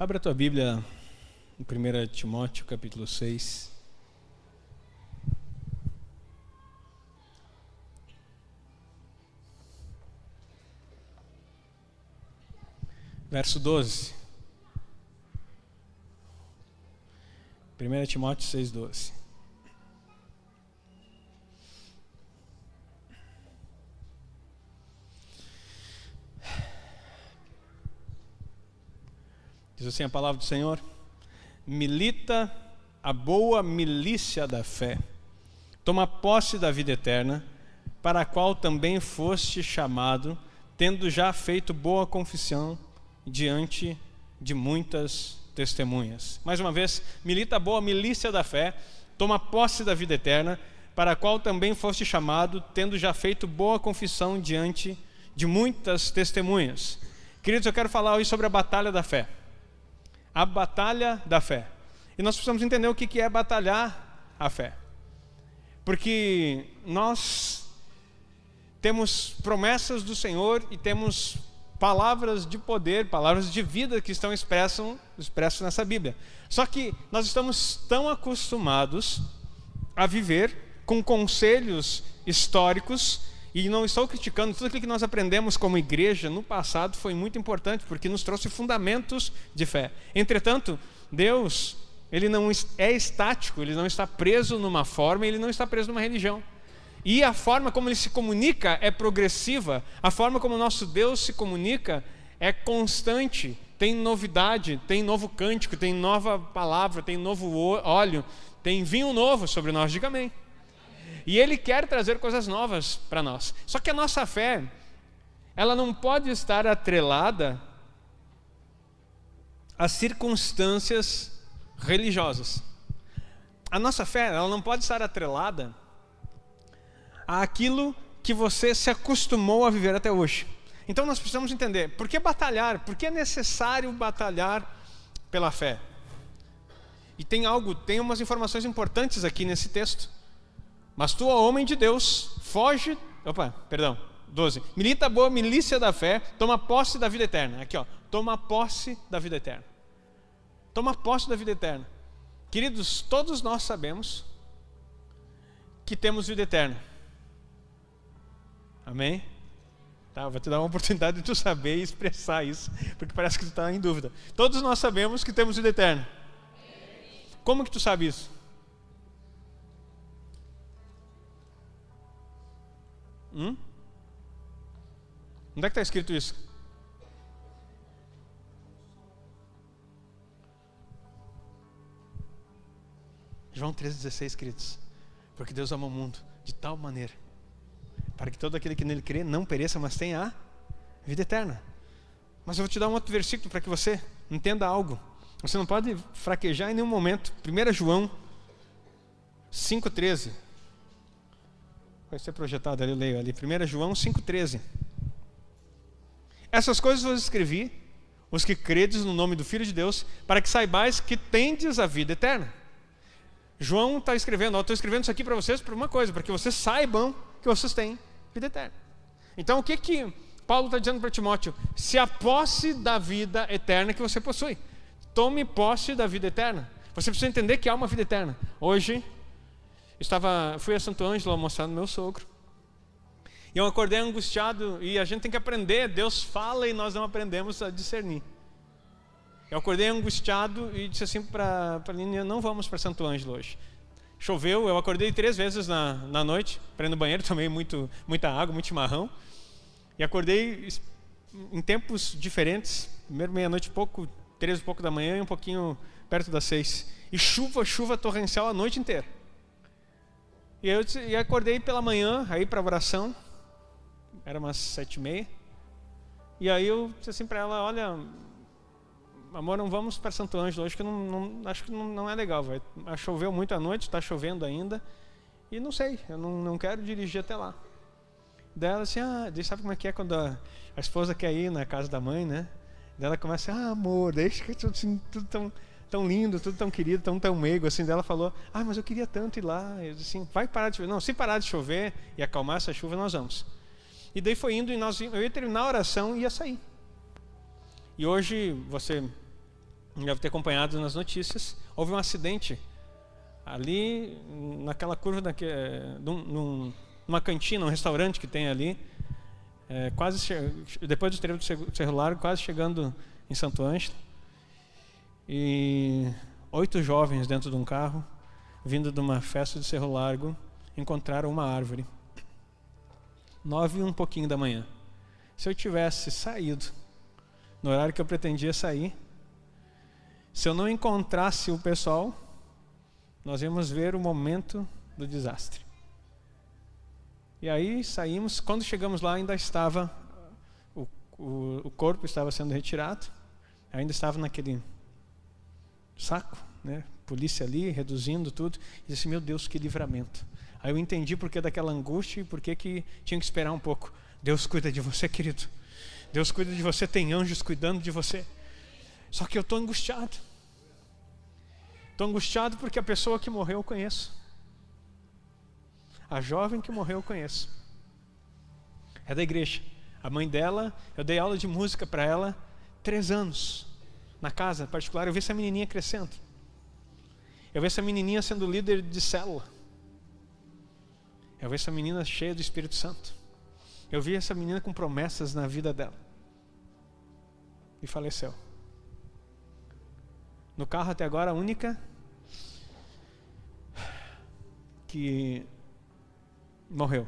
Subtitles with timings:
[0.00, 0.84] Abra a tua Bíblia
[1.58, 3.68] em 1 Timóteo capítulo 6.
[13.28, 14.14] Verso 12.
[17.80, 19.17] 1 Timóteo 6, 12.
[29.78, 30.80] Diz assim a palavra do Senhor:
[31.64, 32.52] milita
[33.00, 34.98] a boa milícia da fé,
[35.84, 37.44] toma posse da vida eterna,
[38.02, 40.36] para a qual também foste chamado,
[40.76, 42.76] tendo já feito boa confissão
[43.24, 43.96] diante
[44.40, 46.40] de muitas testemunhas.
[46.44, 48.74] Mais uma vez, milita a boa milícia da fé,
[49.16, 50.58] toma posse da vida eterna,
[50.92, 54.98] para a qual também foste chamado, tendo já feito boa confissão diante
[55.36, 56.98] de muitas testemunhas.
[57.44, 59.28] Queridos, eu quero falar hoje sobre a batalha da fé
[60.38, 61.66] a batalha da fé.
[62.16, 64.72] E nós precisamos entender o que é batalhar a fé.
[65.84, 67.68] Porque nós
[68.80, 71.38] temos promessas do Senhor e temos
[71.80, 76.16] palavras de poder, palavras de vida que estão expressam, expressas nessa Bíblia.
[76.48, 79.20] Só que nós estamos tão acostumados
[79.96, 83.22] a viver com conselhos históricos
[83.58, 87.36] e não estou criticando, tudo aquilo que nós aprendemos como igreja no passado foi muito
[87.36, 89.90] importante, porque nos trouxe fundamentos de fé.
[90.14, 90.78] Entretanto,
[91.10, 91.76] Deus,
[92.12, 96.00] ele não é estático, ele não está preso numa forma, ele não está preso numa
[96.00, 96.40] religião.
[97.04, 101.18] E a forma como ele se comunica é progressiva, a forma como o nosso Deus
[101.18, 102.04] se comunica
[102.38, 108.24] é constante, tem novidade, tem novo cântico, tem nova palavra, tem novo óleo,
[108.62, 110.30] tem vinho novo sobre nós, diga amém.
[111.28, 113.54] E Ele quer trazer coisas novas para nós.
[113.66, 114.64] Só que a nossa fé,
[115.54, 117.60] ela não pode estar atrelada
[119.78, 121.38] às circunstâncias
[121.76, 122.62] religiosas.
[123.70, 125.74] A nossa fé, ela não pode estar atrelada
[127.26, 130.46] àquilo que você se acostumou a viver até hoje.
[130.88, 134.66] Então nós precisamos entender por que batalhar, por que é necessário batalhar
[135.30, 135.78] pela fé.
[137.18, 140.16] E tem algo, tem umas informações importantes aqui nesse texto.
[140.98, 142.98] Mas tu, homem de Deus, foge.
[143.24, 143.96] Opa, perdão.
[144.26, 144.60] 12.
[144.74, 147.62] Milita a boa milícia da fé, toma posse da vida eterna.
[147.62, 147.86] Aqui, ó.
[148.10, 149.64] Toma posse da vida eterna.
[150.74, 151.88] Toma posse da vida eterna.
[152.50, 154.24] Queridos, todos nós sabemos
[155.86, 156.82] que temos vida eterna.
[158.84, 159.22] Amém?
[160.12, 163.44] Tá, vou te dar uma oportunidade de tu saber e expressar isso, porque parece que
[163.44, 164.10] tu está em dúvida.
[164.34, 166.08] Todos nós sabemos que temos vida eterna.
[167.44, 168.36] Como que tu sabe isso?
[173.32, 173.56] Hum?
[175.56, 176.48] Onde é que está escrito isso?
[183.52, 184.78] João 3,16, queridos.
[185.36, 187.12] Porque Deus ama o mundo de tal maneira,
[188.16, 190.32] para que todo aquele que nele crê não pereça, mas tenha a
[191.06, 191.60] vida eterna.
[192.46, 194.98] Mas eu vou te dar um outro versículo para que você entenda algo.
[195.42, 197.32] Você não pode fraquejar em nenhum momento.
[197.46, 198.10] 1 João
[199.52, 200.30] 5,13.
[202.10, 203.32] Vai ser projetado ali, eu leio ali.
[203.32, 204.60] 1 João 5,13.
[206.50, 207.70] Essas coisas vos escrevi,
[208.30, 211.86] os que credes no nome do Filho de Deus, para que saibais que tendes a
[211.86, 212.52] vida eterna.
[213.60, 216.32] João está escrevendo, eu estou escrevendo isso aqui para vocês por uma coisa, para que
[216.32, 217.98] vocês saibam que vocês têm
[218.32, 218.72] vida eterna.
[219.36, 220.12] Então o que que
[220.46, 221.54] Paulo está dizendo para Timóteo?
[221.76, 224.56] Se a posse da vida eterna que você possui.
[225.12, 226.70] Tome posse da vida eterna.
[226.94, 228.36] Você precisa entender que há uma vida eterna.
[228.60, 229.04] Hoje,
[230.00, 232.26] estava, fui a Santo Ângelo almoçar no meu sogro.
[233.54, 237.02] E eu acordei angustiado e a gente tem que aprender, Deus fala e nós não
[237.02, 238.22] aprendemos a discernir.
[239.50, 243.58] Eu acordei angustiado e disse assim para a Línia, não vamos para Santo Ângelo hoje.
[244.18, 248.30] Choveu, eu acordei três vezes na, na noite, para ir no banheiro, tomei muito, muita
[248.30, 249.08] água, muito chimarrão.
[249.98, 250.68] E acordei
[251.52, 254.06] em tempos diferentes, primeiro meia-noite pouco,
[254.38, 255.78] três e pouco da manhã e um pouquinho
[256.10, 256.90] perto das seis.
[257.10, 259.04] E chuva, chuva torrencial a noite inteira.
[260.60, 263.14] E eu e acordei pela manhã, aí para oração,
[264.24, 265.26] era umas sete e meia.
[266.40, 267.96] E aí eu disse assim para ela, olha,
[269.32, 272.14] amor, não vamos para Santo Ângelo hoje, que não, não, acho que não, não é
[272.14, 272.42] legal.
[272.42, 272.60] Vai.
[272.96, 274.82] Choveu muito à noite, está chovendo ainda.
[275.50, 277.54] E não sei, eu não, não quero dirigir até lá.
[278.54, 280.36] Daí ela assim, ah, sabe como é que é quando a,
[280.76, 282.48] a esposa quer ir na casa da mãe, né?
[282.98, 285.52] Daí ela começa, ah, amor, deixa que tudo, assim, tudo tão
[285.90, 287.84] tão lindo, tudo tão querido, tão tão meigo assim.
[287.84, 289.76] Dela falou: "Ah, mas eu queria tanto ir lá".
[289.82, 290.88] Eu disse assim: "Vai parar de chover".
[290.88, 293.44] Não, se parar de chover e acalmar essa chuva, nós vamos.
[294.14, 296.58] E daí foi indo e nós eu ia terminar a oração e ia sair.
[297.96, 299.02] E hoje você
[299.96, 302.58] deve ter acompanhado nas notícias, houve um acidente
[303.44, 304.16] ali
[304.64, 305.46] naquela curva daque,
[306.00, 306.72] num,
[307.06, 308.78] numa cantina, um restaurante que tem ali,
[309.68, 310.32] é, quase
[310.82, 312.94] depois do trevo do Cerro Largo, quase chegando
[313.28, 313.94] em Santo Ângelo,
[315.28, 316.10] e
[316.50, 318.02] oito jovens dentro de um carro,
[318.64, 320.34] vindo de uma festa de Cerro Largo,
[320.74, 321.84] encontraram uma árvore.
[323.44, 324.66] Nove e um pouquinho da manhã.
[325.36, 326.64] Se eu tivesse saído
[327.62, 328.96] no horário que eu pretendia sair,
[330.32, 332.14] se eu não encontrasse o pessoal,
[333.22, 334.66] nós íamos ver o momento
[334.96, 335.60] do desastre.
[337.42, 339.94] E aí saímos, quando chegamos lá ainda estava,
[340.74, 340.86] o,
[341.18, 343.06] o, o corpo estava sendo retirado,
[343.70, 344.62] ainda estava naquele
[345.98, 346.84] saco, né?
[347.04, 350.24] polícia ali, reduzindo tudo, e disse, meu Deus, que livramento.
[350.62, 353.58] Aí eu entendi por que daquela angústia e por que, que tinha que esperar um
[353.58, 353.92] pouco.
[354.22, 355.44] Deus cuida de você, querido.
[356.12, 358.26] Deus cuida de você, tem anjos cuidando de você.
[359.10, 360.16] Só que eu estou angustiado.
[361.92, 364.16] Estou angustiado porque a pessoa que morreu eu conheço.
[366.10, 367.48] A jovem que morreu eu conheço.
[369.06, 369.62] É da igreja.
[370.02, 372.36] A mãe dela, eu dei aula de música para ela
[372.82, 373.67] três anos.
[374.20, 376.10] Na casa particular, eu vi essa menininha crescendo.
[377.54, 379.44] Eu vi essa menininha sendo líder de célula.
[381.40, 383.14] Eu vi essa menina cheia do Espírito Santo.
[383.90, 385.94] Eu vi essa menina com promessas na vida dela.
[387.80, 388.34] E faleceu.
[390.56, 391.80] No carro até agora, a única
[394.88, 395.46] que
[396.68, 397.06] morreu.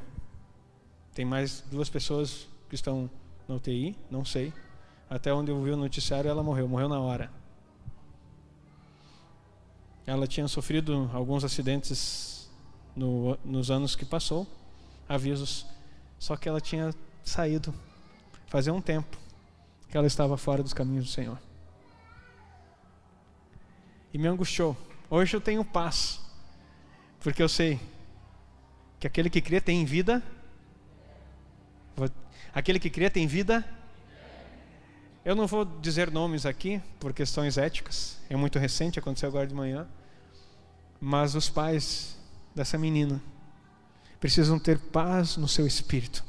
[1.12, 3.10] Tem mais duas pessoas que estão
[3.48, 4.52] na UTI, não sei.
[5.10, 7.30] Até onde eu vi o noticiário, ela morreu, morreu na hora.
[10.06, 12.48] Ela tinha sofrido alguns acidentes
[12.96, 14.46] no, nos anos que passou,
[15.08, 15.66] avisos
[16.18, 17.74] só que ela tinha saído
[18.50, 19.16] fazia um tempo
[19.88, 21.38] que ela estava fora dos caminhos do Senhor.
[24.12, 24.76] E me angustiou.
[25.08, 26.20] Hoje eu tenho paz,
[27.20, 27.80] porque eu sei
[28.98, 30.22] que aquele que crê tem vida.
[32.52, 33.64] Aquele que crê tem vida.
[35.30, 39.54] Eu não vou dizer nomes aqui por questões éticas, é muito recente, aconteceu agora de
[39.54, 39.86] manhã.
[41.00, 42.18] Mas os pais
[42.52, 43.22] dessa menina
[44.18, 46.24] precisam ter paz no seu espírito.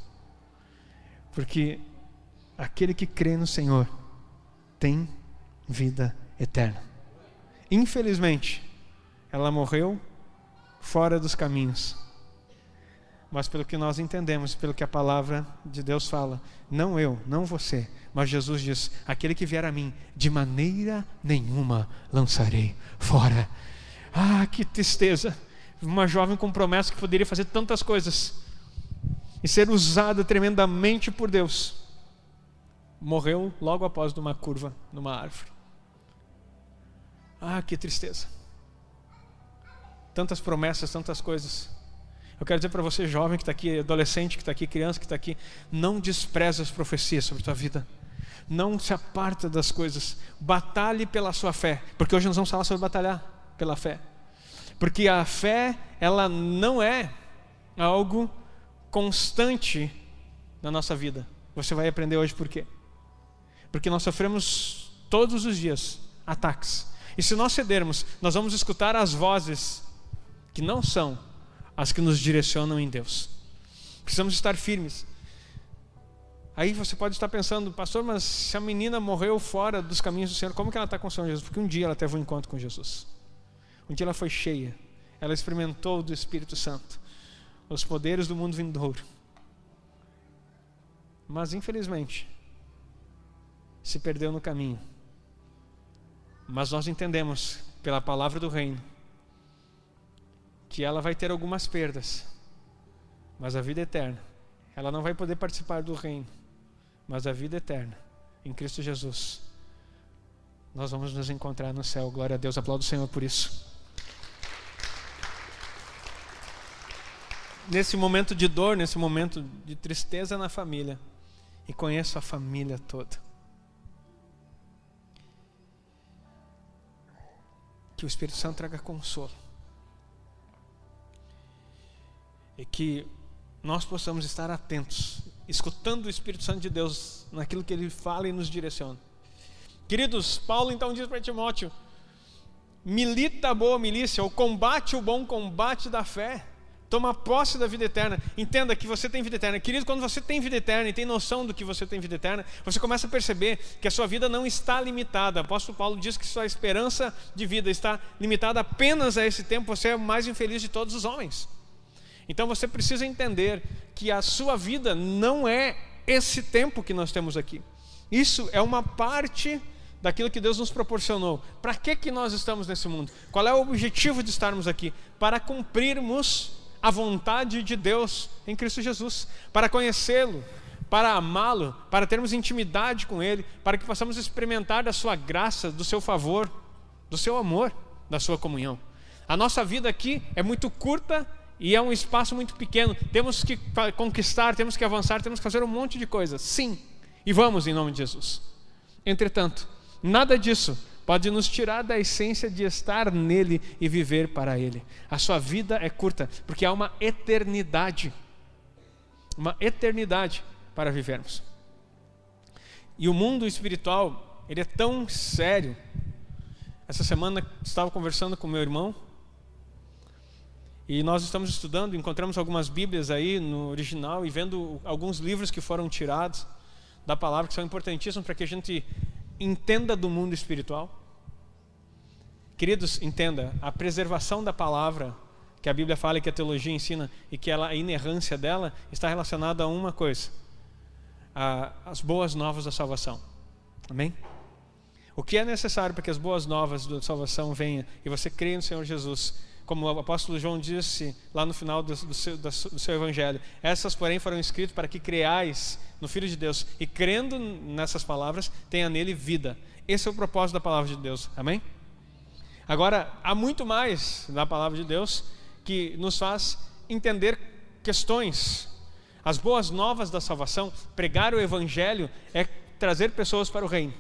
[1.34, 1.80] Porque
[2.56, 3.90] aquele que crê no Senhor
[4.80, 5.10] tem
[5.68, 6.84] vida eterna.
[7.72, 8.62] Infelizmente,
[9.32, 10.00] ela morreu
[10.80, 11.98] fora dos caminhos.
[13.32, 17.46] Mas pelo que nós entendemos, pelo que a palavra de Deus fala, não eu, não
[17.46, 23.48] você, mas Jesus diz: aquele que vier a mim, de maneira nenhuma lançarei fora.
[24.14, 25.36] Ah, que tristeza!
[25.82, 28.36] uma jovem com promessa que poderia fazer tantas coisas
[29.44, 31.84] e ser usada tremendamente por Deus,
[33.00, 35.52] morreu logo após uma curva numa árvore.
[37.40, 38.28] Ah, que tristeza.
[40.14, 41.70] Tantas promessas, tantas coisas.
[42.42, 45.06] Eu quero dizer para você, jovem que está aqui, adolescente que está aqui, criança que
[45.06, 45.38] está aqui,
[45.72, 47.88] não despreze as profecias sobre a tua vida.
[48.50, 50.18] Não se aparta das coisas.
[50.40, 51.84] Batalhe pela sua fé.
[52.00, 54.00] Porque hoje nós vamos falar sobre batalhar pela fé.
[54.80, 57.14] Porque a fé, ela não é
[57.78, 58.28] algo
[58.90, 59.92] constante
[60.64, 61.28] na nossa vida.
[61.56, 62.66] Você vai aprender hoje por quê?
[63.72, 66.88] Porque nós sofremos todos os dias ataques.
[67.16, 69.84] E se nós cedermos, nós vamos escutar as vozes
[70.56, 71.30] que não são
[71.76, 73.30] as que nos direcionam em Deus.
[74.04, 75.06] Precisamos estar firmes.
[76.56, 80.36] Aí você pode estar pensando, pastor, mas se a menina morreu fora dos caminhos do
[80.36, 81.44] Senhor, como que ela está com o Senhor Jesus?
[81.44, 83.08] Porque um dia ela teve um encontro com Jesus.
[83.90, 84.76] Um dia ela foi cheia,
[85.20, 87.00] ela experimentou do Espírito Santo,
[87.70, 89.02] os poderes do mundo vindouro.
[91.28, 92.30] Mas infelizmente,
[93.82, 94.80] se perdeu no caminho.
[96.48, 98.82] Mas nós entendemos, pela palavra do Reino,
[100.72, 102.26] que ela vai ter algumas perdas,
[103.40, 104.20] mas a vida eterna.
[104.76, 106.26] Ela não vai poder participar do Reino,
[107.08, 107.96] mas a vida eterna
[108.44, 109.42] em Cristo Jesus.
[110.74, 112.10] Nós vamos nos encontrar no céu.
[112.10, 112.58] Glória a Deus.
[112.58, 113.70] Aplaudo o Senhor por isso.
[117.72, 121.00] nesse momento de dor, nesse momento de tristeza na família,
[121.68, 123.18] e conheço a família toda.
[127.96, 129.32] Que o Espírito Santo traga consolo.
[132.62, 133.08] E que
[133.64, 138.32] nós possamos estar atentos, escutando o Espírito Santo de Deus naquilo que ele fala e
[138.32, 139.00] nos direciona.
[139.88, 141.72] Queridos, Paulo então diz para Timóteo:
[142.86, 146.46] milita a boa milícia, ou combate o bom combate da fé
[146.92, 148.22] Toma posse da vida eterna.
[148.38, 149.58] Entenda que você tem vida eterna.
[149.62, 152.46] Querido, quando você tem vida eterna e tem noção do que você tem vida eterna,
[152.66, 155.40] você começa a perceber que a sua vida não está limitada.
[155.40, 159.74] O apóstolo Paulo diz que sua esperança de vida está limitada apenas a esse tempo.
[159.74, 161.48] Você é o mais infeliz de todos os homens.
[162.32, 163.62] Então você precisa entender
[163.94, 165.76] que a sua vida não é
[166.08, 167.62] esse tempo que nós temos aqui.
[168.10, 169.62] Isso é uma parte
[170.02, 171.44] daquilo que Deus nos proporcionou.
[171.62, 173.12] Para que, que nós estamos nesse mundo?
[173.34, 174.94] Qual é o objetivo de estarmos aqui?
[175.20, 180.42] Para cumprirmos a vontade de Deus em Cristo Jesus, para conhecê-lo,
[180.90, 185.84] para amá-lo, para termos intimidade com Ele, para que possamos experimentar da Sua graça, do
[185.84, 186.50] Seu favor,
[187.10, 187.74] do Seu amor,
[188.10, 188.80] da Sua comunhão.
[189.28, 191.28] A nossa vida aqui é muito curta
[191.62, 192.96] e é um espaço muito pequeno.
[193.14, 193.56] Temos que
[193.96, 196.42] conquistar, temos que avançar, temos que fazer um monte de coisas.
[196.42, 196.80] Sim,
[197.24, 198.42] e vamos em nome de Jesus.
[199.06, 199.68] Entretanto,
[200.02, 200.76] nada disso
[201.06, 204.84] pode nos tirar da essência de estar nele e viver para ele.
[205.10, 208.12] A sua vida é curta, porque há uma eternidade.
[209.38, 211.44] Uma eternidade para vivermos.
[212.98, 215.78] E o mundo espiritual, ele é tão sério.
[216.88, 218.96] Essa semana estava conversando com meu irmão
[220.94, 225.62] e nós estamos estudando, encontramos algumas Bíblias aí no original e vendo alguns livros que
[225.62, 226.46] foram tirados
[227.06, 228.84] da palavra que são importantíssimos para que a gente
[229.40, 230.94] entenda do mundo espiritual.
[232.58, 235.16] Queridos, entenda, a preservação da palavra
[235.62, 238.74] que a Bíblia fala e que a teologia ensina e que ela, a inerrância dela
[238.92, 240.30] está relacionada a uma coisa:
[241.34, 243.18] a, as boas novas da salvação.
[243.90, 244.14] Amém?
[245.16, 248.58] O que é necessário para que as boas novas da salvação venham e você creia
[248.58, 249.51] no Senhor Jesus?
[249.72, 253.96] Como o apóstolo João disse lá no final do, do, seu, do seu evangelho, essas,
[253.96, 258.90] porém, foram escritas para que creais no Filho de Deus e crendo nessas palavras, tenha
[258.90, 259.58] nele vida.
[259.88, 261.30] Esse é o propósito da palavra de Deus.
[261.38, 261.62] Amém?
[262.68, 265.24] Agora, há muito mais na palavra de Deus
[265.64, 266.58] que nos faz
[266.90, 267.40] entender
[267.82, 268.68] questões.
[269.24, 272.44] As boas novas da salvação, pregar o evangelho é
[272.78, 273.94] trazer pessoas para o reino.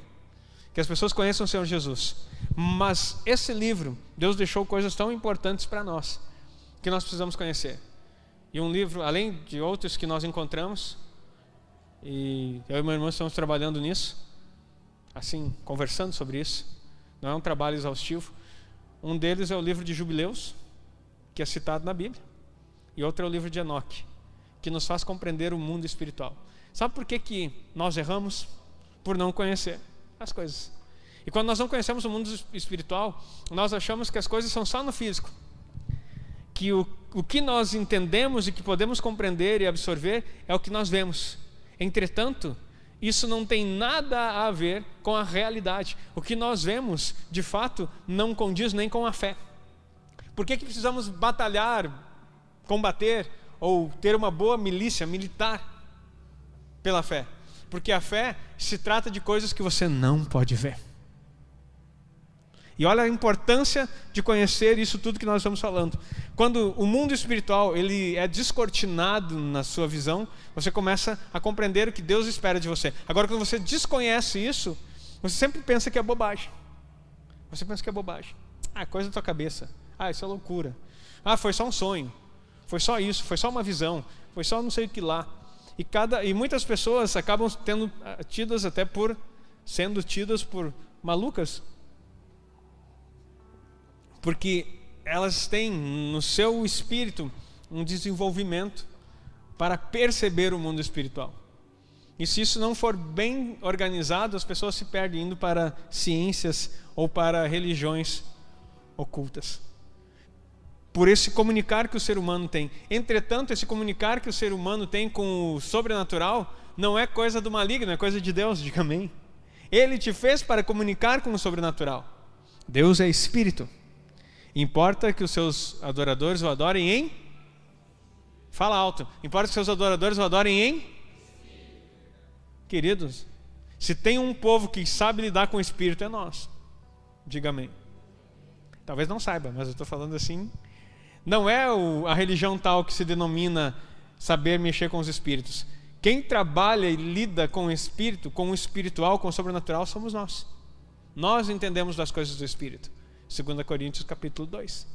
[0.74, 2.30] Que as pessoas conheçam o Senhor Jesus.
[2.56, 6.20] Mas esse livro, Deus deixou coisas tão importantes para nós
[6.82, 7.80] que nós precisamos conhecer.
[8.54, 10.98] E um livro, além de outros que nós encontramos,
[12.04, 14.28] e eu e meu irmão estamos trabalhando nisso,
[15.14, 16.66] assim, conversando sobre isso.
[17.22, 18.34] Não é um trabalho exaustivo.
[19.04, 20.56] Um deles é o livro de Jubileus,
[21.34, 22.22] que é citado na Bíblia,
[22.98, 24.04] e outro é o livro de Enoque,
[24.62, 26.36] que nos faz compreender o mundo espiritual.
[26.74, 28.48] Sabe por que, que nós erramos?
[29.04, 29.80] Por não conhecer
[30.20, 30.72] as coisas.
[31.26, 34.84] E quando nós não conhecemos o mundo espiritual, nós achamos que as coisas são só
[34.84, 35.30] no físico.
[36.54, 40.70] Que o, o que nós entendemos e que podemos compreender e absorver é o que
[40.70, 41.38] nós vemos.
[41.80, 42.56] Entretanto,
[43.02, 45.98] isso não tem nada a ver com a realidade.
[46.16, 49.36] O que nós vemos, de fato, não condiz nem com a fé.
[50.36, 51.92] Por que, que precisamos batalhar,
[52.66, 55.84] combater ou ter uma boa milícia militar
[56.82, 57.26] pela fé?
[57.70, 60.78] Porque a fé se trata de coisas que você não pode ver.
[62.82, 66.00] E olha a importância de conhecer isso tudo que nós estamos falando.
[66.36, 71.92] Quando o mundo espiritual ele é descortinado na sua visão, você começa a compreender o
[71.92, 72.92] que Deus espera de você.
[73.08, 74.76] Agora, quando você desconhece isso,
[75.22, 76.50] você sempre pensa que é bobagem.
[77.52, 78.36] Você pensa que é bobagem.
[78.74, 79.70] Ah, coisa da tua cabeça.
[80.00, 80.76] Ah, isso é loucura.
[81.24, 82.12] Ah, foi só um sonho.
[82.66, 83.24] Foi só isso.
[83.26, 84.04] Foi só uma visão.
[84.34, 85.28] Foi só não sei o que lá.
[85.78, 89.16] E cada e muitas pessoas acabam tendo ah, tidas até por
[89.64, 90.74] sendo tidas por
[91.04, 91.62] malucas
[94.22, 94.68] porque
[95.04, 97.32] elas têm no seu espírito
[97.70, 98.86] um desenvolvimento
[99.58, 101.34] para perceber o mundo espiritual.
[102.20, 107.10] E se isso não for bem organizado, as pessoas se perdem indo para ciências ou
[107.10, 108.24] para religiões
[108.96, 109.62] ocultas.
[110.94, 112.70] Por esse comunicar que o ser humano tem.
[112.90, 117.50] Entretanto, esse comunicar que o ser humano tem com o sobrenatural não é coisa do
[117.50, 119.10] maligno, é coisa de Deus, diga amém.
[119.72, 122.06] Ele te fez para comunicar com o sobrenatural.
[122.68, 123.68] Deus é espírito.
[124.56, 127.12] Importa que os seus adoradores o adorem em.
[128.50, 129.08] Fala alto.
[129.24, 130.84] Importa que os seus adoradores o adorem em.
[132.68, 133.26] Queridos,
[133.80, 136.50] se tem um povo que sabe lidar com o espírito, é nós.
[137.26, 137.70] Diga amém.
[138.86, 140.52] Talvez não saiba, mas eu estou falando assim.
[141.26, 143.76] Não é o, a religião tal que se denomina
[144.18, 145.66] saber mexer com os espíritos.
[146.02, 150.48] Quem trabalha e lida com o espírito, com o espiritual, com o sobrenatural, somos nós.
[151.16, 152.90] Nós entendemos das coisas do espírito.
[153.32, 154.88] 2 Coríntios capítulo 2.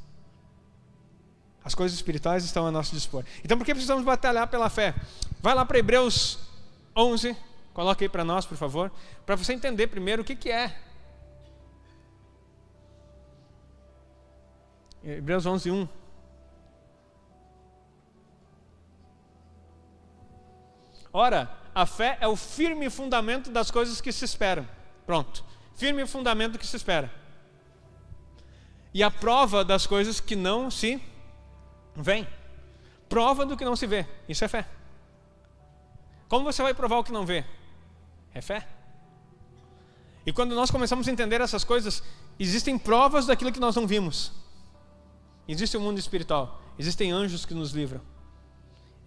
[1.63, 3.25] As coisas espirituais estão a nosso dispor.
[3.43, 4.93] Então por que precisamos batalhar pela fé?
[5.41, 6.39] Vai lá para Hebreus
[6.95, 7.35] 11,
[7.73, 8.91] coloque aí para nós, por favor,
[9.25, 10.79] para você entender primeiro o que, que é.
[15.03, 15.87] Hebreus 11, 1.
[21.11, 24.67] Ora, a fé é o firme fundamento das coisas que se esperam.
[25.05, 25.43] Pronto.
[25.75, 27.16] Firme fundamento que se espera.
[28.93, 31.01] E a prova das coisas que não se
[31.95, 32.27] vêm.
[33.09, 34.05] Prova do que não se vê.
[34.27, 34.67] Isso é fé.
[36.27, 37.45] Como você vai provar o que não vê?
[38.33, 38.67] É fé.
[40.25, 42.03] E quando nós começamos a entender essas coisas,
[42.37, 44.33] existem provas daquilo que nós não vimos.
[45.47, 48.01] Existe o um mundo espiritual, existem anjos que nos livram.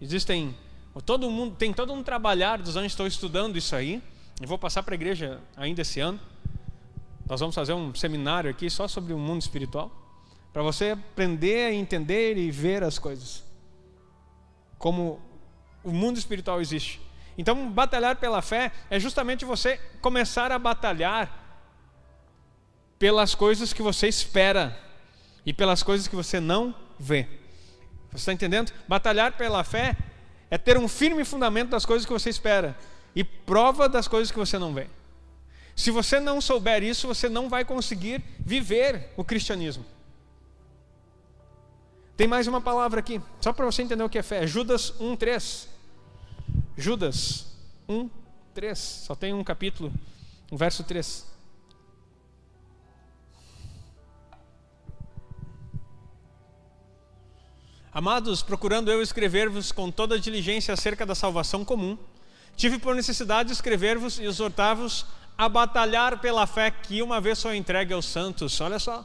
[0.01, 0.57] Existem
[1.05, 4.01] todo mundo, tem todo um trabalhar dos anjos, estou estudando isso aí.
[4.41, 6.19] Eu vou passar para a igreja ainda esse ano.
[7.27, 9.91] Nós vamos fazer um seminário aqui só sobre o mundo espiritual,
[10.51, 13.43] para você aprender a entender e ver as coisas.
[14.77, 15.21] Como
[15.83, 17.01] o mundo espiritual existe.
[17.37, 21.39] Então, batalhar pela fé é justamente você começar a batalhar
[22.99, 24.77] pelas coisas que você espera
[25.45, 27.27] e pelas coisas que você não vê.
[28.11, 28.71] Você está entendendo?
[28.87, 29.95] Batalhar pela fé
[30.49, 32.77] é ter um firme fundamento das coisas que você espera
[33.15, 34.87] e prova das coisas que você não vê.
[35.81, 39.83] Se você não souber isso, você não vai conseguir viver o cristianismo.
[42.15, 44.45] Tem mais uma palavra aqui, só para você entender o que é fé.
[44.45, 45.67] Judas 1:3.
[46.77, 47.47] Judas
[47.89, 48.07] 1,
[48.53, 48.77] 3.
[48.77, 49.91] Só tem um capítulo,
[50.51, 51.25] um verso 3.
[57.91, 61.97] Amados, procurando eu escrever-vos com toda diligência acerca da salvação comum,
[62.55, 65.07] tive por necessidade de escrever-vos e exortar-vos
[65.41, 68.61] a batalhar pela fé que uma vez foi entregue aos santos.
[68.61, 69.03] Olha só.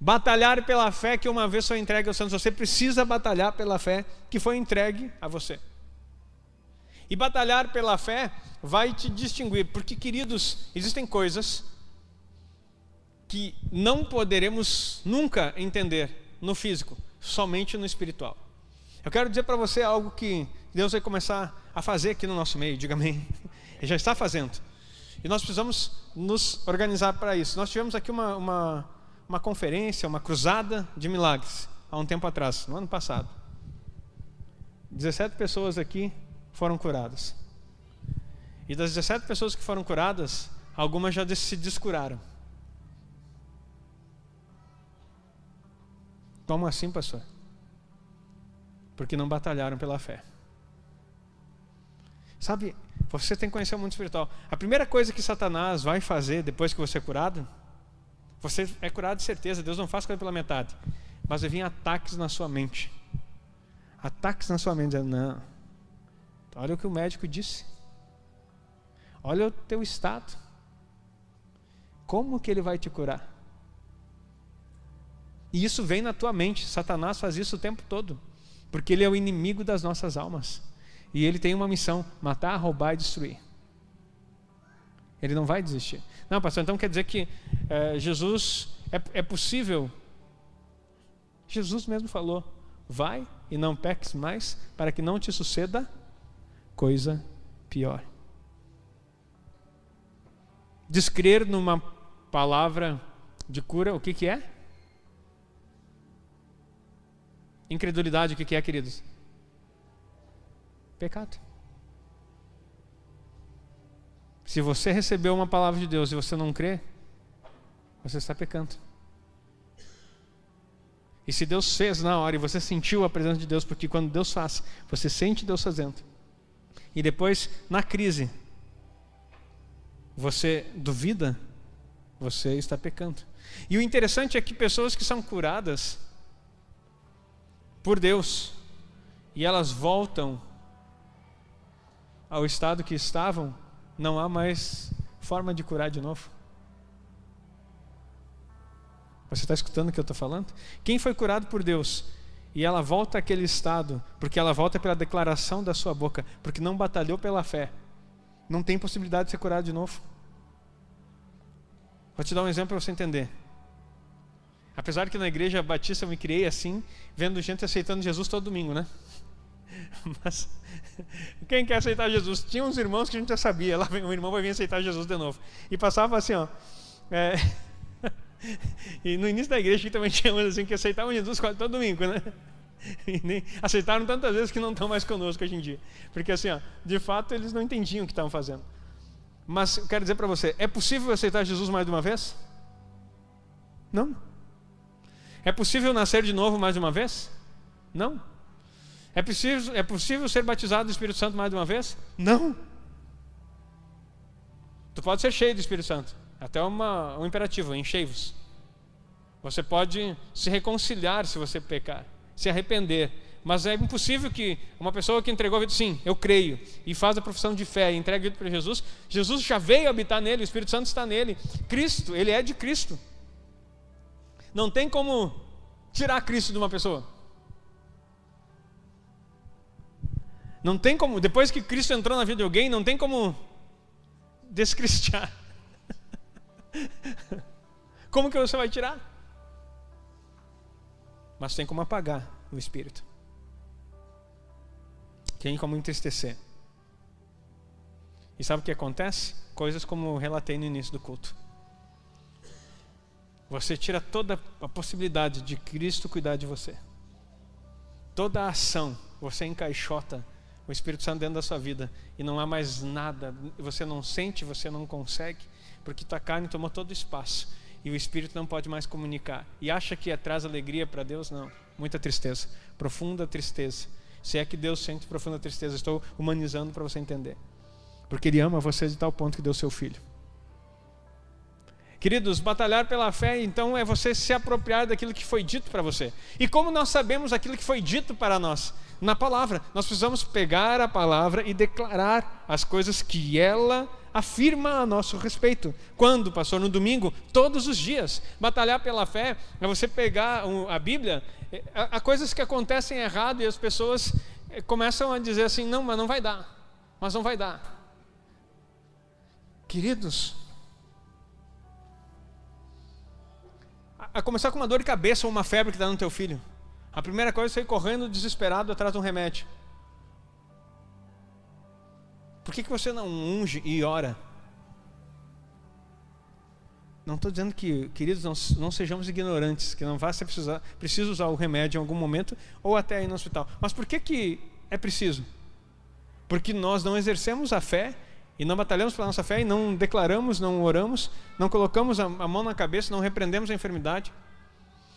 [0.00, 2.40] Batalhar pela fé que uma vez foi entregue aos santos.
[2.40, 5.60] Você precisa batalhar pela fé que foi entregue a você.
[7.10, 11.64] E batalhar pela fé vai te distinguir, porque, queridos, existem coisas
[13.28, 18.38] que não poderemos nunca entender no físico, somente no espiritual.
[19.04, 22.56] Eu quero dizer para você algo que Deus vai começar a fazer aqui no nosso
[22.56, 23.28] meio, diga amém.
[23.76, 24.58] Ele já está fazendo.
[25.22, 27.58] E nós precisamos nos organizar para isso.
[27.58, 28.88] Nós tivemos aqui uma, uma,
[29.28, 33.28] uma conferência, uma cruzada de milagres, há um tempo atrás, no ano passado.
[34.90, 36.12] 17 pessoas aqui
[36.52, 37.34] foram curadas.
[38.68, 42.20] E das 17 pessoas que foram curadas, algumas já se descuraram.
[46.46, 47.22] Como assim, pastor?
[48.96, 50.22] Porque não batalharam pela fé.
[52.38, 52.74] Sabe,
[53.10, 54.30] você tem que conhecer o mundo espiritual.
[54.50, 57.46] A primeira coisa que Satanás vai fazer depois que você é curado,
[58.40, 60.74] você é curado de certeza, Deus não faz coisa pela metade.
[61.28, 62.92] Mas vai vir ataques na sua mente.
[64.02, 65.40] Ataques na sua mente, não,
[66.54, 67.64] Olha o que o médico disse.
[69.22, 70.36] Olha o teu estado.
[72.06, 73.28] Como que ele vai te curar?
[75.52, 76.66] E isso vem na tua mente.
[76.66, 78.18] Satanás faz isso o tempo todo.
[78.70, 80.62] Porque ele é o inimigo das nossas almas.
[81.12, 83.38] E ele tem uma missão: matar, roubar e destruir.
[85.22, 86.02] Ele não vai desistir.
[86.28, 87.28] Não, pastor, então quer dizer que
[87.68, 89.90] é, Jesus é, é possível.
[91.48, 92.44] Jesus mesmo falou:
[92.88, 95.88] vai e não peques mais, para que não te suceda
[96.74, 97.24] coisa
[97.70, 98.02] pior.
[100.88, 101.80] Descrer numa
[102.30, 103.00] palavra
[103.48, 104.50] de cura, o que, que é?
[107.68, 109.02] Incredulidade, o que, que é, queridos?
[110.98, 111.38] Pecado.
[114.44, 116.80] Se você recebeu uma palavra de Deus e você não crê,
[118.02, 118.74] você está pecando.
[121.26, 124.10] E se Deus fez na hora e você sentiu a presença de Deus, porque quando
[124.10, 125.96] Deus faz, você sente Deus fazendo
[126.96, 128.30] e depois, na crise,
[130.16, 131.38] você duvida,
[132.18, 133.20] você está pecando.
[133.68, 135.98] E o interessante é que pessoas que são curadas
[137.82, 138.54] por Deus
[139.34, 140.40] e elas voltam
[142.28, 143.54] ao estado que estavam,
[143.98, 146.28] não há mais forma de curar de novo.
[149.30, 150.52] Você está escutando o que eu estou falando?
[150.84, 152.04] Quem foi curado por Deus
[152.54, 156.76] e ela volta àquele estado, porque ela volta pela declaração da sua boca, porque não
[156.76, 157.70] batalhou pela fé,
[158.48, 160.00] não tem possibilidade de ser curado de novo.
[162.16, 163.28] Vou te dar um exemplo para você entender.
[164.74, 166.82] Apesar que na igreja batista eu me criei assim,
[167.14, 168.86] vendo gente aceitando Jesus todo domingo, né?
[170.24, 170.48] Mas
[171.48, 172.44] quem quer aceitar Jesus?
[172.44, 175.06] Tinha uns irmãos que a gente já sabia, lá um irmão vai vir aceitar Jesus
[175.06, 175.38] de novo.
[175.70, 176.48] E passava assim, ó.
[177.10, 177.34] É,
[179.04, 182.06] e no início da igreja também tinha uns assim que aceitavam Jesus quase todo domingo,
[182.06, 182.22] né?
[183.22, 185.78] Nem aceitaram tantas vezes que não estão mais conosco hoje em dia.
[186.12, 188.62] Porque assim, ó, de fato eles não entendiam o que estavam fazendo.
[189.46, 192.36] Mas eu quero dizer para você, é possível aceitar Jesus mais de uma vez?
[193.92, 194.16] Não.
[195.44, 197.30] É possível nascer de novo mais de uma vez?
[197.94, 198.20] Não.
[199.16, 201.96] É possível, é possível ser batizado do Espírito Santo mais de uma vez?
[202.18, 202.54] Não.
[204.94, 206.14] Tu pode ser cheio do Espírito Santo.
[206.38, 208.34] Até uma, um imperativo, enchei-vos.
[209.42, 212.04] Você pode se reconciliar se você pecar,
[212.36, 213.10] se arrepender.
[213.42, 217.16] Mas é impossível que uma pessoa que entregou a vida, sim, eu creio, e faz
[217.16, 220.42] a profissão de fé e entrega a vida para Jesus, Jesus já veio habitar nele,
[220.42, 221.38] o Espírito Santo está nele.
[221.68, 222.98] Cristo, ele é de Cristo.
[224.52, 225.32] Não tem como
[225.90, 227.15] tirar Cristo de uma pessoa.
[230.62, 233.36] Não tem como, depois que Cristo entrou na vida de alguém, não tem como
[234.50, 235.32] descristiar.
[238.10, 238.98] Como que você vai tirar?
[241.38, 243.04] Mas tem como apagar o espírito.
[245.38, 246.34] Tem como entristecer.
[248.38, 249.34] E sabe o que acontece?
[249.54, 251.34] Coisas como eu relatei no início do culto.
[253.48, 256.76] Você tira toda a possibilidade de Cristo cuidar de você.
[258.14, 260.24] Toda a ação, você encaixota
[260.66, 264.44] o Espírito Santo dentro da sua vida e não há mais nada, você não sente,
[264.44, 265.40] você não consegue,
[265.84, 267.48] porque tua carne tomou todo o espaço
[267.84, 269.46] e o Espírito não pode mais comunicar.
[269.60, 271.30] E acha que traz alegria para Deus?
[271.30, 273.86] Não, muita tristeza, profunda tristeza.
[274.22, 277.36] Se é que Deus sente profunda tristeza, estou humanizando para você entender.
[278.08, 280.00] Porque Ele ama você de tal ponto que deu seu filho.
[282.00, 286.12] Queridos, batalhar pela fé, então, é você se apropriar daquilo que foi dito para você.
[286.38, 288.74] E como nós sabemos aquilo que foi dito para nós?
[289.00, 289.62] Na palavra.
[289.74, 295.74] Nós precisamos pegar a palavra e declarar as coisas que ela afirma a nosso respeito.
[295.96, 296.58] Quando, pastor?
[296.58, 297.12] No domingo?
[297.32, 298.22] Todos os dias.
[298.40, 303.46] Batalhar pela fé é você pegar a Bíblia, é, há coisas que acontecem errado e
[303.46, 304.12] as pessoas
[304.50, 306.48] é, começam a dizer assim: não, mas não vai dar.
[307.00, 307.74] Mas não vai dar.
[309.68, 310.34] Queridos,
[314.14, 316.40] a começar com uma dor de cabeça ou uma febre que dá no teu filho.
[316.96, 319.46] A primeira coisa é sair correndo desesperado atrás de um remédio.
[322.42, 324.16] Por que, que você não unge e ora?
[327.04, 331.12] Não estou dizendo que, queridos, não, não, sejamos ignorantes, que não vá ser precisar, preciso
[331.12, 333.46] usar o remédio em algum momento ou até ir no hospital.
[333.60, 335.22] Mas por que, que é preciso?
[336.26, 337.94] Porque nós não exercemos a fé
[338.38, 342.26] e não batalhamos pela nossa fé e não declaramos, não oramos, não colocamos a, a
[342.26, 344.10] mão na cabeça, não repreendemos a enfermidade.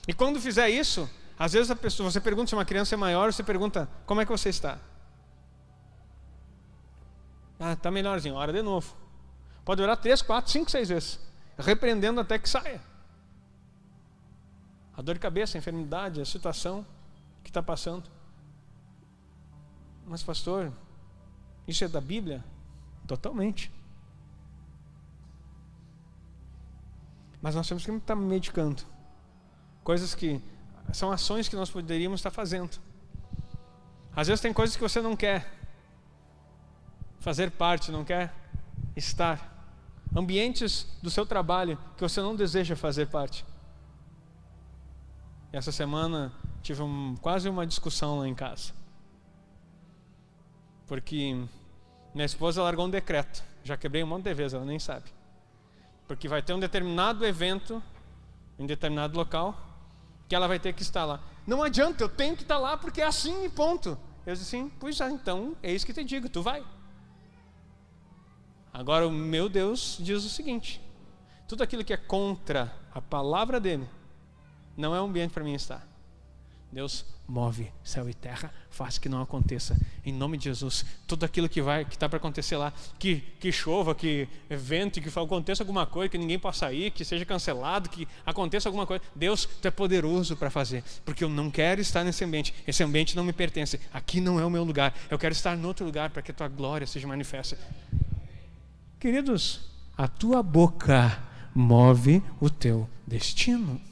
[0.07, 3.31] E quando fizer isso, às vezes a pessoa, você pergunta se uma criança é maior,
[3.31, 4.77] você pergunta como é que você está.
[7.57, 8.93] Ah, está melhorzinho, ora de novo.
[9.63, 11.17] Pode orar três, quatro, cinco, seis vezes,
[11.57, 12.81] repreendendo até que saia.
[14.97, 16.85] A dor de cabeça, a enfermidade, a situação
[17.41, 18.09] que está passando.
[20.05, 20.73] Mas, pastor,
[21.65, 22.43] isso é da Bíblia?
[23.07, 23.71] Totalmente.
[27.41, 28.83] Mas nós temos que estar medicando.
[29.85, 30.41] Coisas que
[30.93, 32.79] são ações que nós poderíamos estar fazendo.
[34.15, 35.49] Às vezes tem coisas que você não quer
[37.19, 38.33] fazer parte, não quer
[38.95, 39.57] estar.
[40.15, 43.45] Ambientes do seu trabalho que você não deseja fazer parte.
[45.53, 48.73] E essa semana tive um, quase uma discussão lá em casa.
[50.87, 51.35] Porque
[52.13, 53.43] minha esposa largou um decreto.
[53.63, 55.05] Já quebrei um monte de vezes, ela nem sabe.
[56.07, 57.81] Porque vai ter um determinado evento
[58.57, 59.68] em determinado local
[60.29, 61.19] que ela vai ter que estar lá.
[61.45, 63.97] Não adianta, eu tenho que estar lá porque é assim e ponto.
[64.25, 66.63] Eu disse assim, pois é, então é isso que te digo, tu vai.
[68.71, 70.79] Agora o meu Deus diz o seguinte:
[71.47, 73.89] tudo aquilo que é contra a palavra dele
[74.77, 75.88] não é um ambiente para mim estar.
[76.71, 79.75] Deus move céu e terra, faz que não aconteça.
[80.05, 83.51] Em nome de Jesus, tudo aquilo que vai, que está para acontecer lá, que, que
[83.51, 88.07] chova, que vente, que aconteça alguma coisa, que ninguém possa ir, que seja cancelado, que
[88.25, 89.03] aconteça alguma coisa.
[89.15, 92.53] Deus, tu é poderoso para fazer, porque eu não quero estar nesse ambiente.
[92.67, 93.79] Esse ambiente não me pertence.
[93.91, 94.93] Aqui não é o meu lugar.
[95.09, 97.57] Eu quero estar em outro lugar para que a tua glória seja manifesta.
[98.99, 99.61] Queridos,
[99.97, 101.19] a tua boca
[101.53, 103.88] move o teu destino.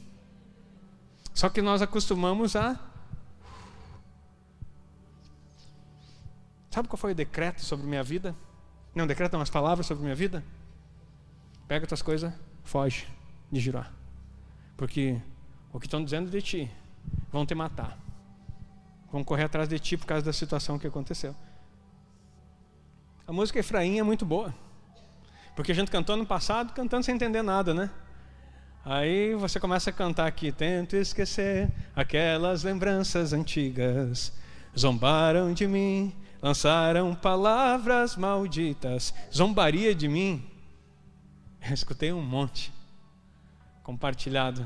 [1.38, 2.80] Só que nós acostumamos a.
[6.72, 8.36] Sabe qual foi o decreto sobre minha vida?
[8.96, 10.44] Não, decreto não, as palavras sobre minha vida?
[11.68, 13.08] Pega tuas coisas, foge
[13.52, 13.94] de girar.
[14.76, 15.22] Porque
[15.72, 16.72] o que estão dizendo de ti
[17.32, 18.00] vão te matar.
[19.12, 21.36] Vão correr atrás de ti por causa da situação que aconteceu.
[23.28, 24.56] A música Efraim é muito boa.
[25.56, 27.92] Porque a gente cantou no passado, cantando sem entender nada, né?
[28.90, 34.32] Aí você começa a cantar aqui, tento esquecer aquelas lembranças antigas.
[34.80, 39.14] Zombaram de mim, lançaram palavras malditas.
[39.30, 40.42] Zombaria de mim.
[41.68, 42.72] Eu escutei um monte
[43.84, 44.66] compartilhado,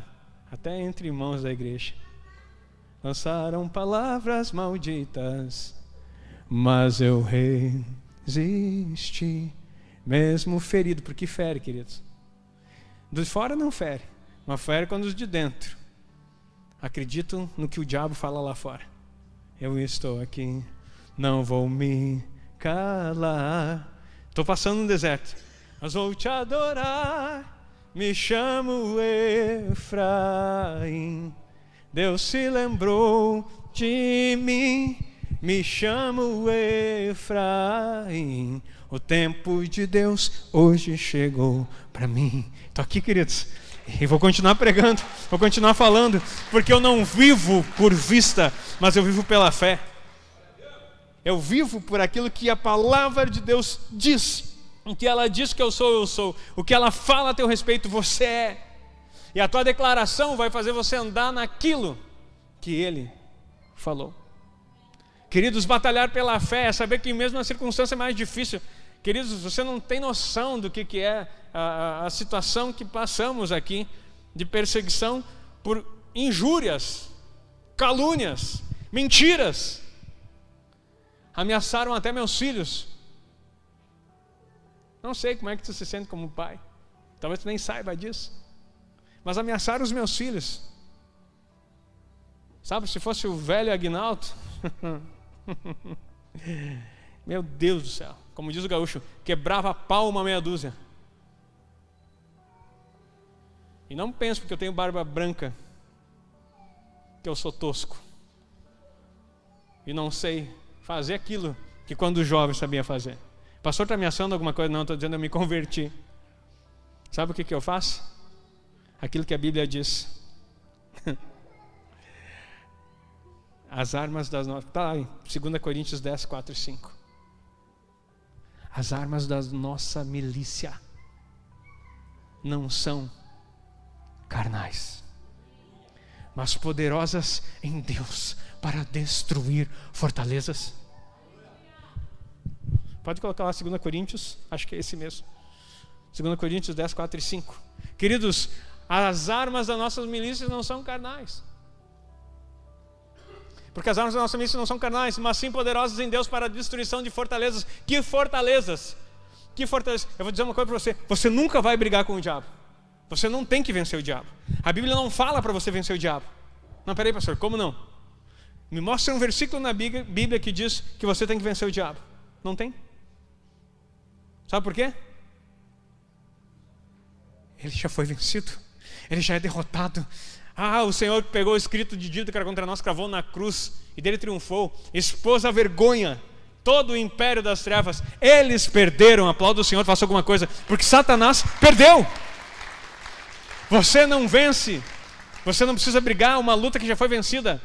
[0.52, 1.96] até entre irmãos da igreja.
[3.04, 5.74] lançaram palavras malditas,
[6.48, 7.26] mas eu
[8.28, 9.52] resisti,
[10.06, 12.04] mesmo ferido, porque fere, queridos.
[13.12, 14.11] Dos fora não fere,
[14.52, 15.78] mas fere quando os de dentro
[16.82, 18.82] acreditam no que o diabo fala lá fora.
[19.62, 20.62] Eu estou aqui,
[21.18, 22.22] não vou me
[22.60, 23.90] calar.
[24.28, 25.38] Estou passando no deserto,
[25.80, 27.90] mas vou te adorar.
[27.96, 28.98] Me chamo
[29.70, 31.34] Efraim.
[31.94, 34.98] Deus se lembrou de mim.
[35.42, 36.48] Me chamo
[37.10, 38.62] Efraim.
[38.90, 42.52] O tempo de Deus hoje chegou para mim.
[42.68, 43.48] Estou aqui, queridos.
[44.00, 49.04] E vou continuar pregando, vou continuar falando, porque eu não vivo por vista, mas eu
[49.04, 49.80] vivo pela fé.
[51.24, 54.56] Eu vivo por aquilo que a palavra de Deus diz.
[54.84, 56.36] O que ela diz que eu sou, eu sou.
[56.56, 58.68] O que ela fala a teu respeito, você é.
[59.36, 61.98] E a tua declaração vai fazer você andar naquilo
[62.60, 63.12] que ele
[63.76, 64.14] falou.
[65.30, 68.60] Queridos, batalhar pela fé é saber que mesmo na circunstância mais difícil,
[69.04, 73.88] queridos, você não tem noção do que, que é a, a situação que passamos aqui
[74.36, 75.24] de perseguição
[75.64, 75.86] por
[76.16, 77.10] injúrias,
[77.76, 79.82] calúnias, mentiras.
[81.34, 82.88] Ameaçaram até meus filhos.
[85.02, 86.60] Não sei como é que tu se sente como pai.
[87.20, 88.32] Talvez tu nem saiba disso.
[89.24, 90.70] Mas ameaçaram os meus filhos.
[92.62, 94.28] Sabe, se fosse o velho Agnaldo.
[97.26, 98.16] Meu Deus do céu.
[98.34, 100.74] Como diz o gaúcho, quebrava a palma meia dúzia.
[103.90, 105.54] E não penso porque eu tenho barba branca
[107.22, 107.98] que eu sou tosco.
[109.86, 110.50] E não sei
[110.82, 111.56] fazer aquilo
[111.86, 113.18] que quando jovem sabia fazer.
[113.60, 114.72] O pastor está ameaçando alguma coisa?
[114.72, 115.92] Não, estou dizendo eu me converti.
[117.12, 118.02] Sabe o que, que eu faço?
[119.02, 120.24] Aquilo que a Bíblia diz.
[123.70, 124.66] As armas das nossas.
[124.70, 127.01] Está lá em 2 Coríntios 10, 4 e 5.
[128.74, 130.74] As armas da nossa milícia
[132.44, 133.10] não são
[134.30, 135.04] carnais,
[136.34, 140.74] mas poderosas em Deus para destruir fortalezas.
[143.04, 145.28] Pode colocar lá 2 Coríntios, acho que é esse mesmo.
[146.18, 147.62] 2 Coríntios 10, 4 e 5.
[147.98, 148.50] Queridos,
[148.88, 151.44] as armas das nossas milícias não são carnais.
[153.74, 156.46] Porque as armas da nossa milícia não são carnais, mas sim poderosas em Deus para
[156.46, 157.66] a destruição de fortalezas.
[157.86, 158.98] Que fortalezas?
[159.56, 160.08] Que fortalezas?
[160.20, 162.46] Eu vou dizer uma coisa para você: você nunca vai brigar com o diabo.
[163.10, 164.28] Você não tem que vencer o diabo.
[164.64, 166.26] A Bíblia não fala para você vencer o diabo.
[166.86, 167.76] Não, peraí, pastor, como não?
[168.70, 172.00] Me mostra um versículo na Bíblia que diz que você tem que vencer o diabo.
[172.42, 172.74] Não tem?
[174.48, 174.94] Sabe por quê?
[177.60, 178.52] Ele já foi vencido.
[179.10, 180.06] Ele já é derrotado.
[180.56, 183.82] Ah, o Senhor pegou o escrito de dito que era contra nós, cravou na cruz
[183.96, 186.22] e dele triunfou, expôs a vergonha
[186.64, 188.04] todo o império das trevas.
[188.20, 189.28] Eles perderam.
[189.28, 192.06] Aplauda o Senhor, faça alguma coisa, porque Satanás perdeu.
[193.70, 194.82] Você não vence.
[195.46, 197.62] Você não precisa brigar uma luta que já foi vencida.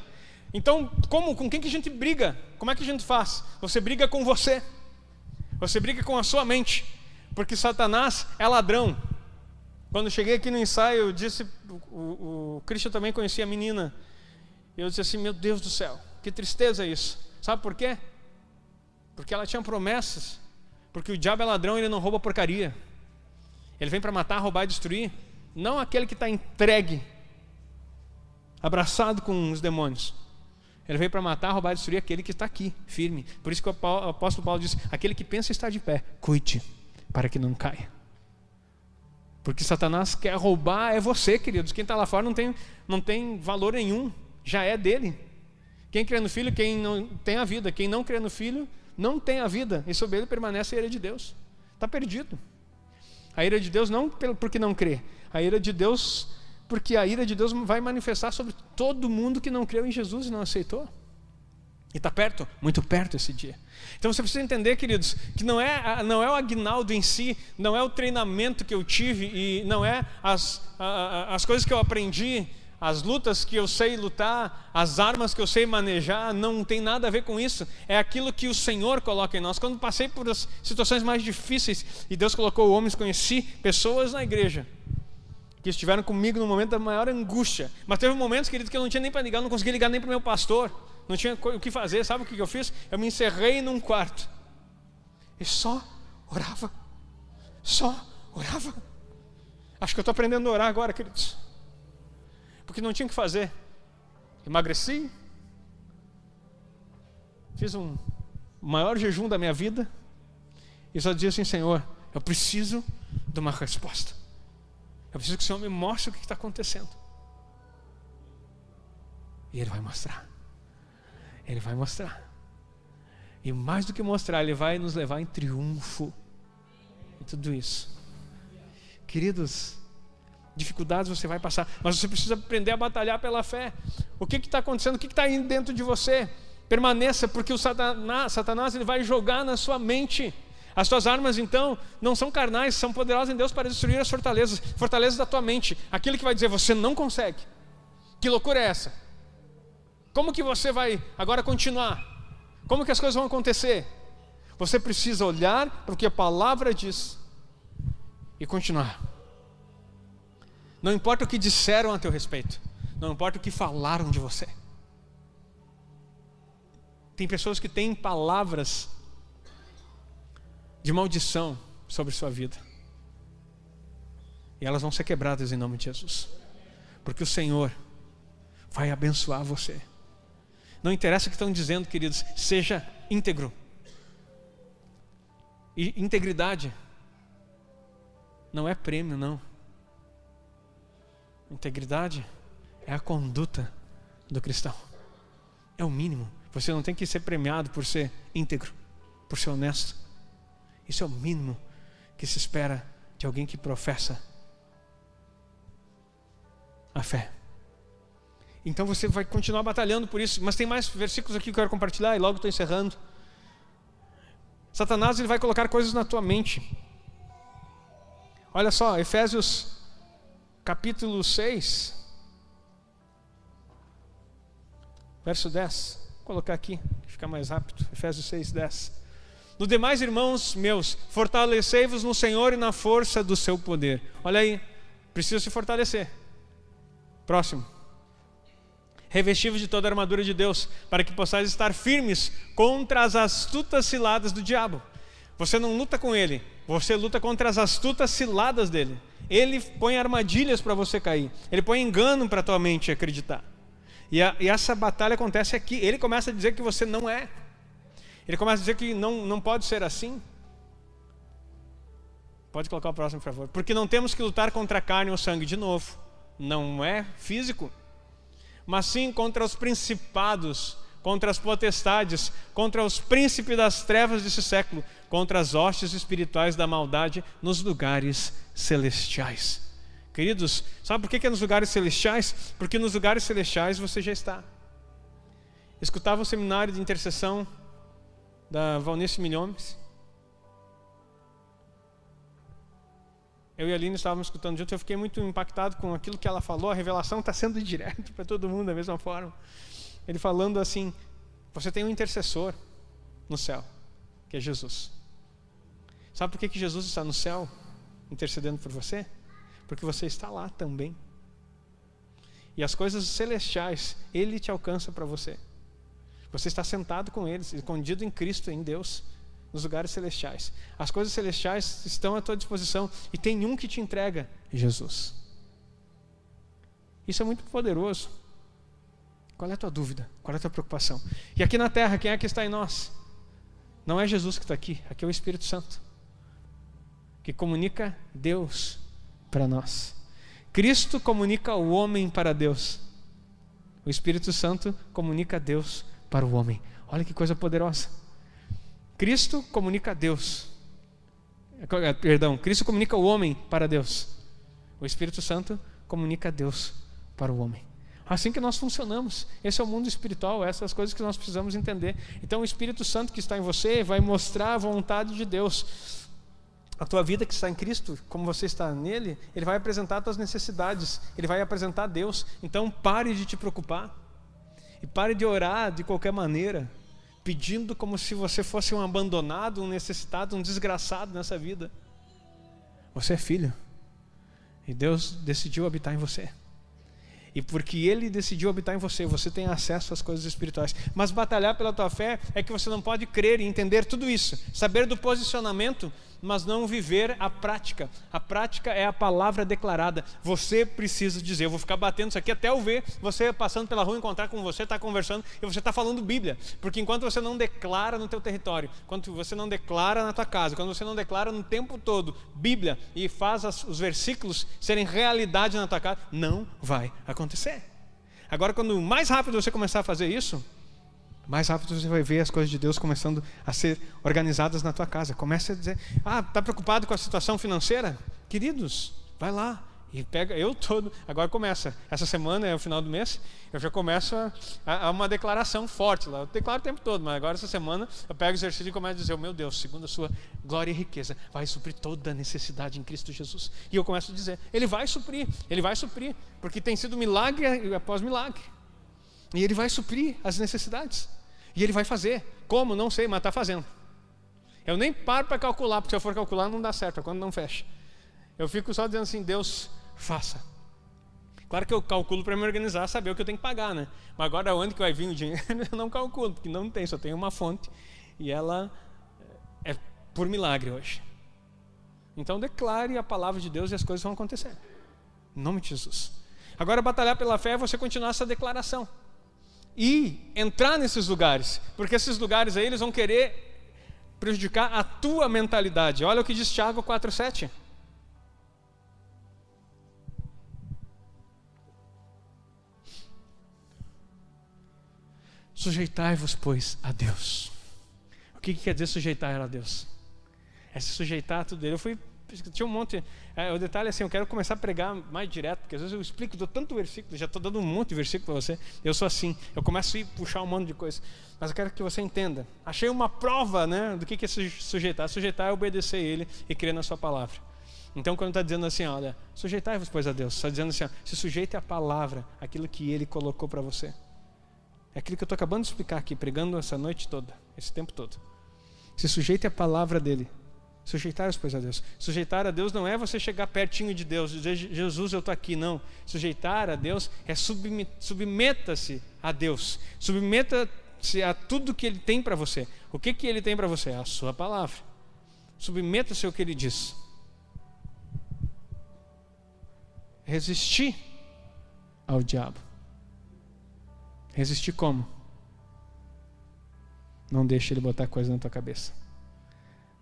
[0.55, 2.37] Então, como, com quem que a gente briga?
[2.59, 3.45] Como é que a gente faz?
[3.61, 4.63] Você briga com você.
[5.59, 6.85] Você briga com a sua mente.
[7.35, 8.97] Porque Satanás é ladrão.
[9.91, 11.47] Quando cheguei aqui no ensaio, eu disse,
[11.91, 13.95] o, o, Christian também conhecia a menina.
[14.77, 17.19] Eu disse assim, meu Deus do céu, que tristeza isso.
[17.41, 17.97] Sabe por quê?
[19.15, 20.41] Porque ela tinha promessas.
[20.93, 22.75] Porque o diabo é ladrão, ele não rouba porcaria.
[23.81, 25.11] Ele vem para matar, roubar e destruir
[25.57, 27.03] não aquele que está entregue,
[28.63, 30.15] abraçado com os demônios.
[30.87, 33.25] Ele veio para matar, roubar e destruir aquele que está aqui, firme.
[33.43, 33.73] Por isso que o
[34.09, 36.63] apóstolo Paulo diz: aquele que pensa estar de pé, cuide,
[37.11, 37.96] para que não caia.
[39.47, 41.71] Porque Satanás quer roubar é você, queridos.
[41.71, 42.53] Quem está lá fora não tem,
[42.89, 44.11] não tem valor nenhum,
[44.43, 45.17] já é dele.
[45.89, 47.71] Quem crê no filho, quem não tem a vida.
[47.71, 48.67] Quem não crê no filho,
[48.99, 49.85] não tem a vida.
[49.87, 51.33] E sobre ele permanece a ira de Deus.
[51.75, 52.37] Está perdido.
[53.37, 55.01] A ira de Deus não porque não crê,
[55.33, 56.27] a ira de Deus,
[56.67, 60.27] porque a ira de Deus vai manifestar sobre todo mundo que não creu em Jesus
[60.27, 60.89] e não aceitou.
[61.95, 63.59] E está perto, muito perto esse dia.
[63.99, 67.77] Então você precisa entender, queridos, que não é, não é o agnaldo em si, não
[67.77, 70.61] é o treinamento que eu tive e não é as,
[71.29, 72.47] as coisas que eu aprendi
[72.81, 77.09] as lutas que eu sei lutar, as armas que eu sei manejar, não tem nada
[77.09, 77.67] a ver com isso.
[77.89, 79.59] É aquilo que o Senhor coloca em nós.
[79.59, 84.67] Quando passei por as situações mais difíceis e Deus colocou homens, conheci pessoas na igreja
[85.63, 87.73] que estiveram comigo no momento da maior angústia.
[87.87, 90.01] Mas teve momentos, querido, que eu não tinha nem para ligar, não conseguia ligar nem
[90.01, 90.71] para o meu pastor,
[91.09, 92.05] não tinha o que fazer.
[92.05, 92.73] Sabe o que eu fiz?
[92.91, 94.29] Eu me encerrei num quarto
[95.39, 95.83] e só
[96.31, 96.71] orava.
[97.63, 97.95] Só
[98.33, 98.75] orava.
[99.81, 101.47] Acho que eu estou aprendendo a orar agora, queridos
[102.67, 103.51] porque não tinha o que fazer.
[104.47, 105.11] Emagreci,
[107.57, 107.97] fiz um
[108.61, 109.91] maior jejum da minha vida
[110.93, 112.85] e só dizia assim: Senhor, eu preciso
[113.27, 114.13] de uma resposta.
[115.13, 116.89] Eu preciso que o Senhor me mostre o que está acontecendo.
[119.53, 120.26] E Ele vai mostrar.
[121.47, 122.23] Ele vai mostrar.
[123.45, 126.13] E mais do que mostrar, Ele vai nos levar em triunfo
[127.21, 127.97] em tudo isso.
[129.07, 129.79] Queridos,
[130.57, 133.73] dificuldades você vai passar, mas você precisa aprender a batalhar pela fé.
[134.19, 134.97] O que está acontecendo?
[134.97, 136.29] O que está aí dentro de você?
[136.69, 140.35] Permaneça, porque o Satanás, Satanás ele vai jogar na sua mente.
[140.75, 144.59] As tuas armas, então, não são carnais, são poderosas em Deus para destruir as fortalezas,
[144.77, 145.79] fortalezas da tua mente.
[145.91, 147.39] Aquilo que vai dizer, você não consegue.
[148.21, 148.93] Que loucura é essa?
[150.17, 152.03] Como que você vai agora continuar?
[152.67, 153.87] Como que as coisas vão acontecer?
[154.59, 157.19] Você precisa olhar para o que a palavra diz
[158.41, 158.99] e continuar.
[160.81, 162.59] Não importa o que disseram a teu respeito,
[162.99, 164.49] não importa o que falaram de você.
[167.15, 168.89] Tem pessoas que têm palavras
[170.83, 172.57] de maldição sobre sua vida.
[174.63, 176.27] E elas vão ser quebradas em nome de Jesus.
[177.05, 177.71] Porque o Senhor
[178.71, 179.79] vai abençoar você.
[180.87, 183.53] Não interessa o que estão dizendo, queridos, seja íntegro.
[185.77, 186.73] E integridade
[188.53, 189.41] não é prêmio, não.
[191.51, 192.25] Integridade
[192.87, 193.69] é a conduta
[194.31, 194.73] do cristão.
[195.77, 196.31] É o mínimo.
[196.53, 198.73] Você não tem que ser premiado por ser íntegro,
[199.29, 199.97] por ser honesto.
[200.89, 201.57] Isso é o mínimo
[202.17, 202.87] que se espera
[203.19, 204.23] de alguém que professa
[206.95, 207.36] a fé.
[208.67, 210.43] Então você vai continuar batalhando por isso.
[210.43, 212.97] Mas tem mais versículos aqui que eu quero compartilhar e logo estou encerrando.
[214.73, 216.61] Satanás ele vai colocar coisas na tua mente.
[218.53, 219.77] Olha só, Efésios
[220.65, 221.95] capítulo 6,
[225.25, 227.87] verso 10 colocar aqui, ficar mais rápido.
[227.93, 228.93] Efésios 6, 10.
[229.61, 234.03] No demais, irmãos meus, fortalecei-vos no Senhor e na força do seu poder.
[234.25, 234.61] Olha aí,
[235.15, 236.11] precisa se fortalecer.
[237.25, 237.76] Próximo.
[239.17, 243.87] Revestivos de toda a armadura de Deus, para que possais estar firmes contra as astutas
[243.87, 244.83] ciladas do diabo.
[245.39, 249.01] Você não luta com ele, você luta contra as astutas ciladas dele.
[249.31, 253.43] Ele põe armadilhas para você cair, ele põe engano para tua mente acreditar.
[254.13, 255.77] E, a, e, essa batalha acontece aqui.
[255.77, 257.27] Ele começa a dizer que você não é.
[258.29, 260.21] Ele começa a dizer que não, não pode ser assim.
[262.53, 263.49] Pode colocar o próximo, por favor.
[263.49, 265.99] Porque não temos que lutar contra a carne ou sangue de novo.
[266.39, 267.73] Não é físico.
[268.67, 274.83] Mas sim contra os principados, contra as potestades, contra os príncipes das trevas desse século,
[275.09, 279.63] contra as hostes espirituais da maldade nos lugares celestiais.
[280.13, 282.55] Queridos, sabe por que é nos lugares celestiais?
[282.59, 284.43] Porque nos lugares celestiais você já está.
[285.81, 287.47] Escutava o seminário de intercessão
[288.51, 289.77] da Valnice Milhomes.
[293.57, 296.41] Eu e a Aline estávamos escutando junto, eu fiquei muito impactado com aquilo que ela
[296.41, 299.33] falou, a revelação está sendo direto para todo mundo da mesma forma.
[300.07, 300.93] Ele falando assim:
[301.55, 302.55] você tem um intercessor
[303.29, 303.65] no céu,
[304.29, 304.91] que é Jesus.
[306.13, 307.49] Sabe por que, que Jesus está no céu
[308.11, 309.07] intercedendo por você?
[309.67, 310.97] porque você está lá também.
[312.57, 315.39] E as coisas celestiais, Ele te alcança para você.
[316.33, 319.03] Você está sentado com Ele, escondido em Cristo, em Deus,
[319.53, 320.53] nos lugares celestiais.
[320.79, 325.15] As coisas celestiais estão à tua disposição e tem um que te entrega: Jesus.
[327.07, 328.11] Isso é muito poderoso.
[329.37, 330.09] Qual é a tua dúvida?
[330.23, 331.01] Qual é a tua preocupação?
[331.37, 332.91] E aqui na terra, quem é que está em nós?
[333.85, 335.81] Não é Jesus que está aqui, aqui é o Espírito Santo,
[337.23, 338.79] que comunica Deus
[339.31, 339.95] para nós.
[340.53, 342.81] Cristo comunica o homem para Deus.
[343.85, 346.61] O Espírito Santo comunica Deus para o homem.
[346.89, 347.89] Olha que coisa poderosa.
[348.97, 350.49] Cristo comunica Deus.
[351.61, 354.09] Eh, perdão, Cristo comunica o homem para Deus.
[354.81, 356.73] O Espírito Santo comunica Deus
[357.17, 357.65] para o homem.
[358.09, 359.27] Assim que nós funcionamos.
[359.43, 361.97] Esse é o mundo espiritual, essas coisas que nós precisamos entender.
[362.23, 366.07] Então, o Espírito Santo que está em você vai mostrar a vontade de Deus
[366.79, 370.05] a tua vida que está em Cristo, como você está nele, ele vai apresentar as
[370.05, 372.27] tuas necessidades, ele vai apresentar Deus.
[372.43, 373.95] Então pare de te preocupar
[374.83, 376.71] e pare de orar de qualquer maneira,
[377.27, 381.73] pedindo como se você fosse um abandonado, um necessitado, um desgraçado nessa vida.
[382.95, 383.53] Você é filho
[384.65, 386.29] e Deus decidiu habitar em você.
[387.35, 390.73] E porque Ele decidiu habitar em você, você tem acesso às coisas espirituais.
[390.95, 394.39] Mas batalhar pela tua fé é que você não pode crer e entender tudo isso,
[394.55, 397.91] saber do posicionamento mas não viver a prática.
[398.13, 400.05] A prática é a palavra declarada.
[400.23, 401.45] Você precisa dizer.
[401.45, 404.43] Eu vou ficar batendo isso aqui até eu ver você passando pela rua, encontrar com
[404.43, 406.37] você, estar tá conversando e você está falando Bíblia.
[406.61, 410.57] Porque enquanto você não declara no teu território, enquanto você não declara na tua casa,
[410.57, 415.57] quando você não declara no tempo todo Bíblia e faz as, os versículos serem realidade
[415.57, 417.63] na tua casa, não vai acontecer.
[418.31, 420.45] Agora, quando mais rápido você começar a fazer isso,
[421.27, 424.87] mais rápido você vai ver as coisas de Deus começando a ser organizadas na tua
[424.87, 425.15] casa.
[425.15, 427.99] Comece a dizer: Ah, está preocupado com a situação financeira?
[428.29, 429.63] Queridos, vai lá.
[429.93, 431.75] E pega, eu todo, agora começa.
[431.91, 433.21] Essa semana é o final do mês,
[433.53, 434.33] eu já começo a,
[434.67, 436.21] a, a uma declaração forte lá.
[436.21, 438.97] Eu declaro o tempo todo, mas agora essa semana eu pego o exercício e começo
[438.97, 440.11] a dizer: oh, Meu Deus, segundo a sua
[440.45, 443.51] glória e riqueza, vai suprir toda a necessidade em Cristo Jesus.
[443.73, 447.75] E eu começo a dizer: Ele vai suprir, Ele vai suprir, porque tem sido milagre
[447.75, 448.43] após milagre.
[449.35, 451.09] E Ele vai suprir as necessidades.
[451.57, 452.23] E Ele vai fazer.
[452.47, 452.77] Como?
[452.77, 453.65] Não sei, mas está fazendo.
[454.67, 457.19] Eu nem paro para calcular, porque se eu for calcular não dá certo, é quando
[457.19, 457.65] não fecha.
[458.39, 460.45] Eu fico só dizendo assim: Deus, faça.
[461.49, 463.87] Claro que eu calculo para me organizar, saber o que eu tenho que pagar, né?
[464.19, 465.41] Mas agora onde que vai vir o dinheiro?
[465.71, 467.71] Eu não calculo, porque não tem, só tem uma fonte.
[468.19, 468.69] E ela
[469.65, 469.77] é
[470.13, 471.01] por milagre hoje.
[472.17, 474.57] Então declare a palavra de Deus e as coisas vão acontecer.
[475.37, 476.11] Em nome de Jesus.
[476.59, 478.89] Agora, batalhar pela fé é você continuar essa declaração
[479.77, 483.47] e entrar nesses lugares, porque esses lugares aí eles vão querer
[484.19, 486.05] prejudicar a tua mentalidade.
[486.05, 487.51] Olha o que diz Tiago 4:7.
[495.55, 497.51] Sujeitai-vos, pois, a Deus.
[498.37, 499.87] O que, que quer dizer sujeitar a Deus?
[500.73, 501.75] É se sujeitar a tudo dele.
[501.75, 501.99] Eu fui
[502.53, 503.03] tinha um monte.
[503.35, 505.95] É, o detalhe é assim, eu quero começar a pregar mais direto, porque às vezes
[505.95, 508.59] eu explico, dou tanto versículo, já estou dando um monte de versículo para você.
[508.85, 511.01] Eu sou assim, eu começo a puxar um monte de coisa.
[511.39, 512.47] Mas eu quero que você entenda.
[512.65, 515.09] Achei uma prova né, do que é sujeitar.
[515.09, 517.37] Sujeitar é obedecer Ele e crer na Sua palavra.
[517.95, 521.17] Então, quando está dizendo assim, olha, sujeitai-vos, pois, a Deus, está dizendo assim, ó, se
[521.17, 523.95] sujeite à palavra, aquilo que Ele colocou para você.
[524.95, 527.93] É aquilo que eu estou acabando de explicar aqui, pregando essa noite toda, esse tempo
[527.93, 528.19] todo.
[528.97, 530.29] Se sujeite à palavra dele.
[530.87, 531.83] Sujeitar-os, pois, a Deus.
[531.99, 535.33] Sujeitar a Deus não é você chegar pertinho de Deus e dizer, Jesus, eu estou
[535.33, 535.57] aqui.
[535.57, 535.81] Não.
[536.07, 539.81] Sujeitar a Deus é submeta-se a Deus.
[539.99, 542.69] Submeta-se a tudo que Ele tem para você.
[542.93, 543.91] O que, que Ele tem para você?
[543.91, 544.77] A Sua palavra.
[545.59, 546.95] Submeta-se ao que Ele diz.
[550.25, 550.95] Resistir
[552.07, 552.61] ao diabo.
[554.33, 555.05] Resistir como?
[557.29, 558.93] Não deixe ele botar coisa na tua cabeça.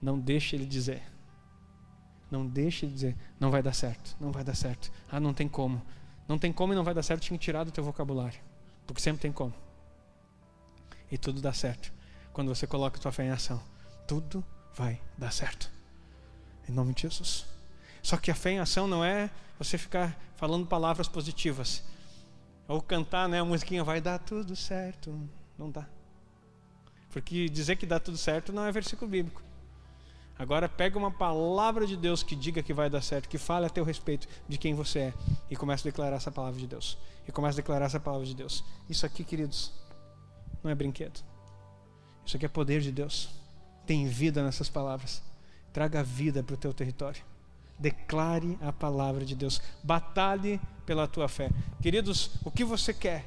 [0.04, 1.02] Não deixe ele dizer.
[2.30, 4.92] Não deixe ele dizer, não vai dar certo, não vai dar certo.
[5.10, 5.80] Ah, não tem como.
[6.28, 8.38] Não tem como e não vai dar certo, tinha que tirar do teu vocabulário.
[8.86, 9.54] Porque sempre tem como.
[11.10, 11.90] E tudo dá certo.
[12.34, 13.62] Quando você coloca a tua fé em ação,
[14.06, 14.44] tudo
[14.74, 15.70] vai dar certo.
[16.68, 17.46] Em nome de Jesus.
[18.02, 21.82] Só que a fé em ação não é você ficar falando palavras positivas.
[22.68, 25.18] Ou cantar, né, a musiquinha vai dar tudo certo.
[25.56, 25.86] Não dá.
[27.08, 29.42] Porque dizer que dá tudo certo não é versículo bíblico.
[30.38, 33.70] Agora pega uma palavra de Deus que diga que vai dar certo, que fale a
[33.70, 35.14] teu respeito de quem você é
[35.48, 36.98] e comece a declarar essa palavra de Deus.
[37.26, 38.64] E comece a declarar essa palavra de Deus.
[38.88, 39.72] Isso aqui, queridos,
[40.62, 41.22] não é brinquedo.
[42.26, 43.28] Isso aqui é poder de Deus.
[43.86, 45.22] Tem vida nessas palavras.
[45.72, 47.22] Traga vida para o teu território.
[47.78, 49.60] Declare a palavra de Deus.
[49.82, 51.50] Batalhe pela tua fé.
[51.80, 53.24] Queridos, o que você quer?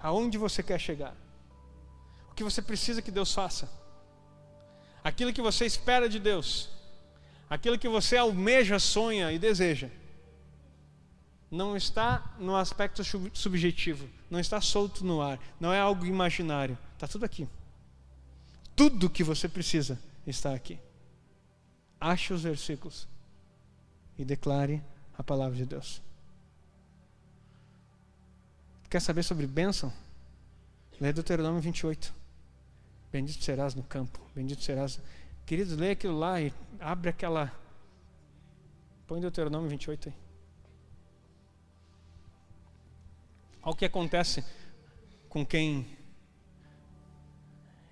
[0.00, 1.14] Aonde você quer chegar?
[2.30, 3.77] O que você precisa que Deus faça?
[5.08, 6.68] Aquilo que você espera de Deus,
[7.48, 9.88] aquilo que você almeja, sonha e deseja,
[11.50, 13.02] não está no aspecto
[13.32, 17.48] subjetivo, não está solto no ar, não é algo imaginário, está tudo aqui.
[18.76, 20.78] Tudo que você precisa está aqui.
[21.98, 23.08] Ache os versículos
[24.18, 24.82] e declare
[25.16, 26.02] a palavra de Deus.
[28.90, 29.92] Quer saber sobre bênção?
[31.00, 32.17] Lê Deuteronômio 28.
[33.10, 35.00] Bendito serás no campo, bendito serás.
[35.46, 37.52] Queridos, leia aquilo lá e abre aquela.
[39.06, 40.14] Põe Deuteronômio 28 aí.
[43.62, 44.44] Olha o que acontece
[45.28, 45.86] com quem.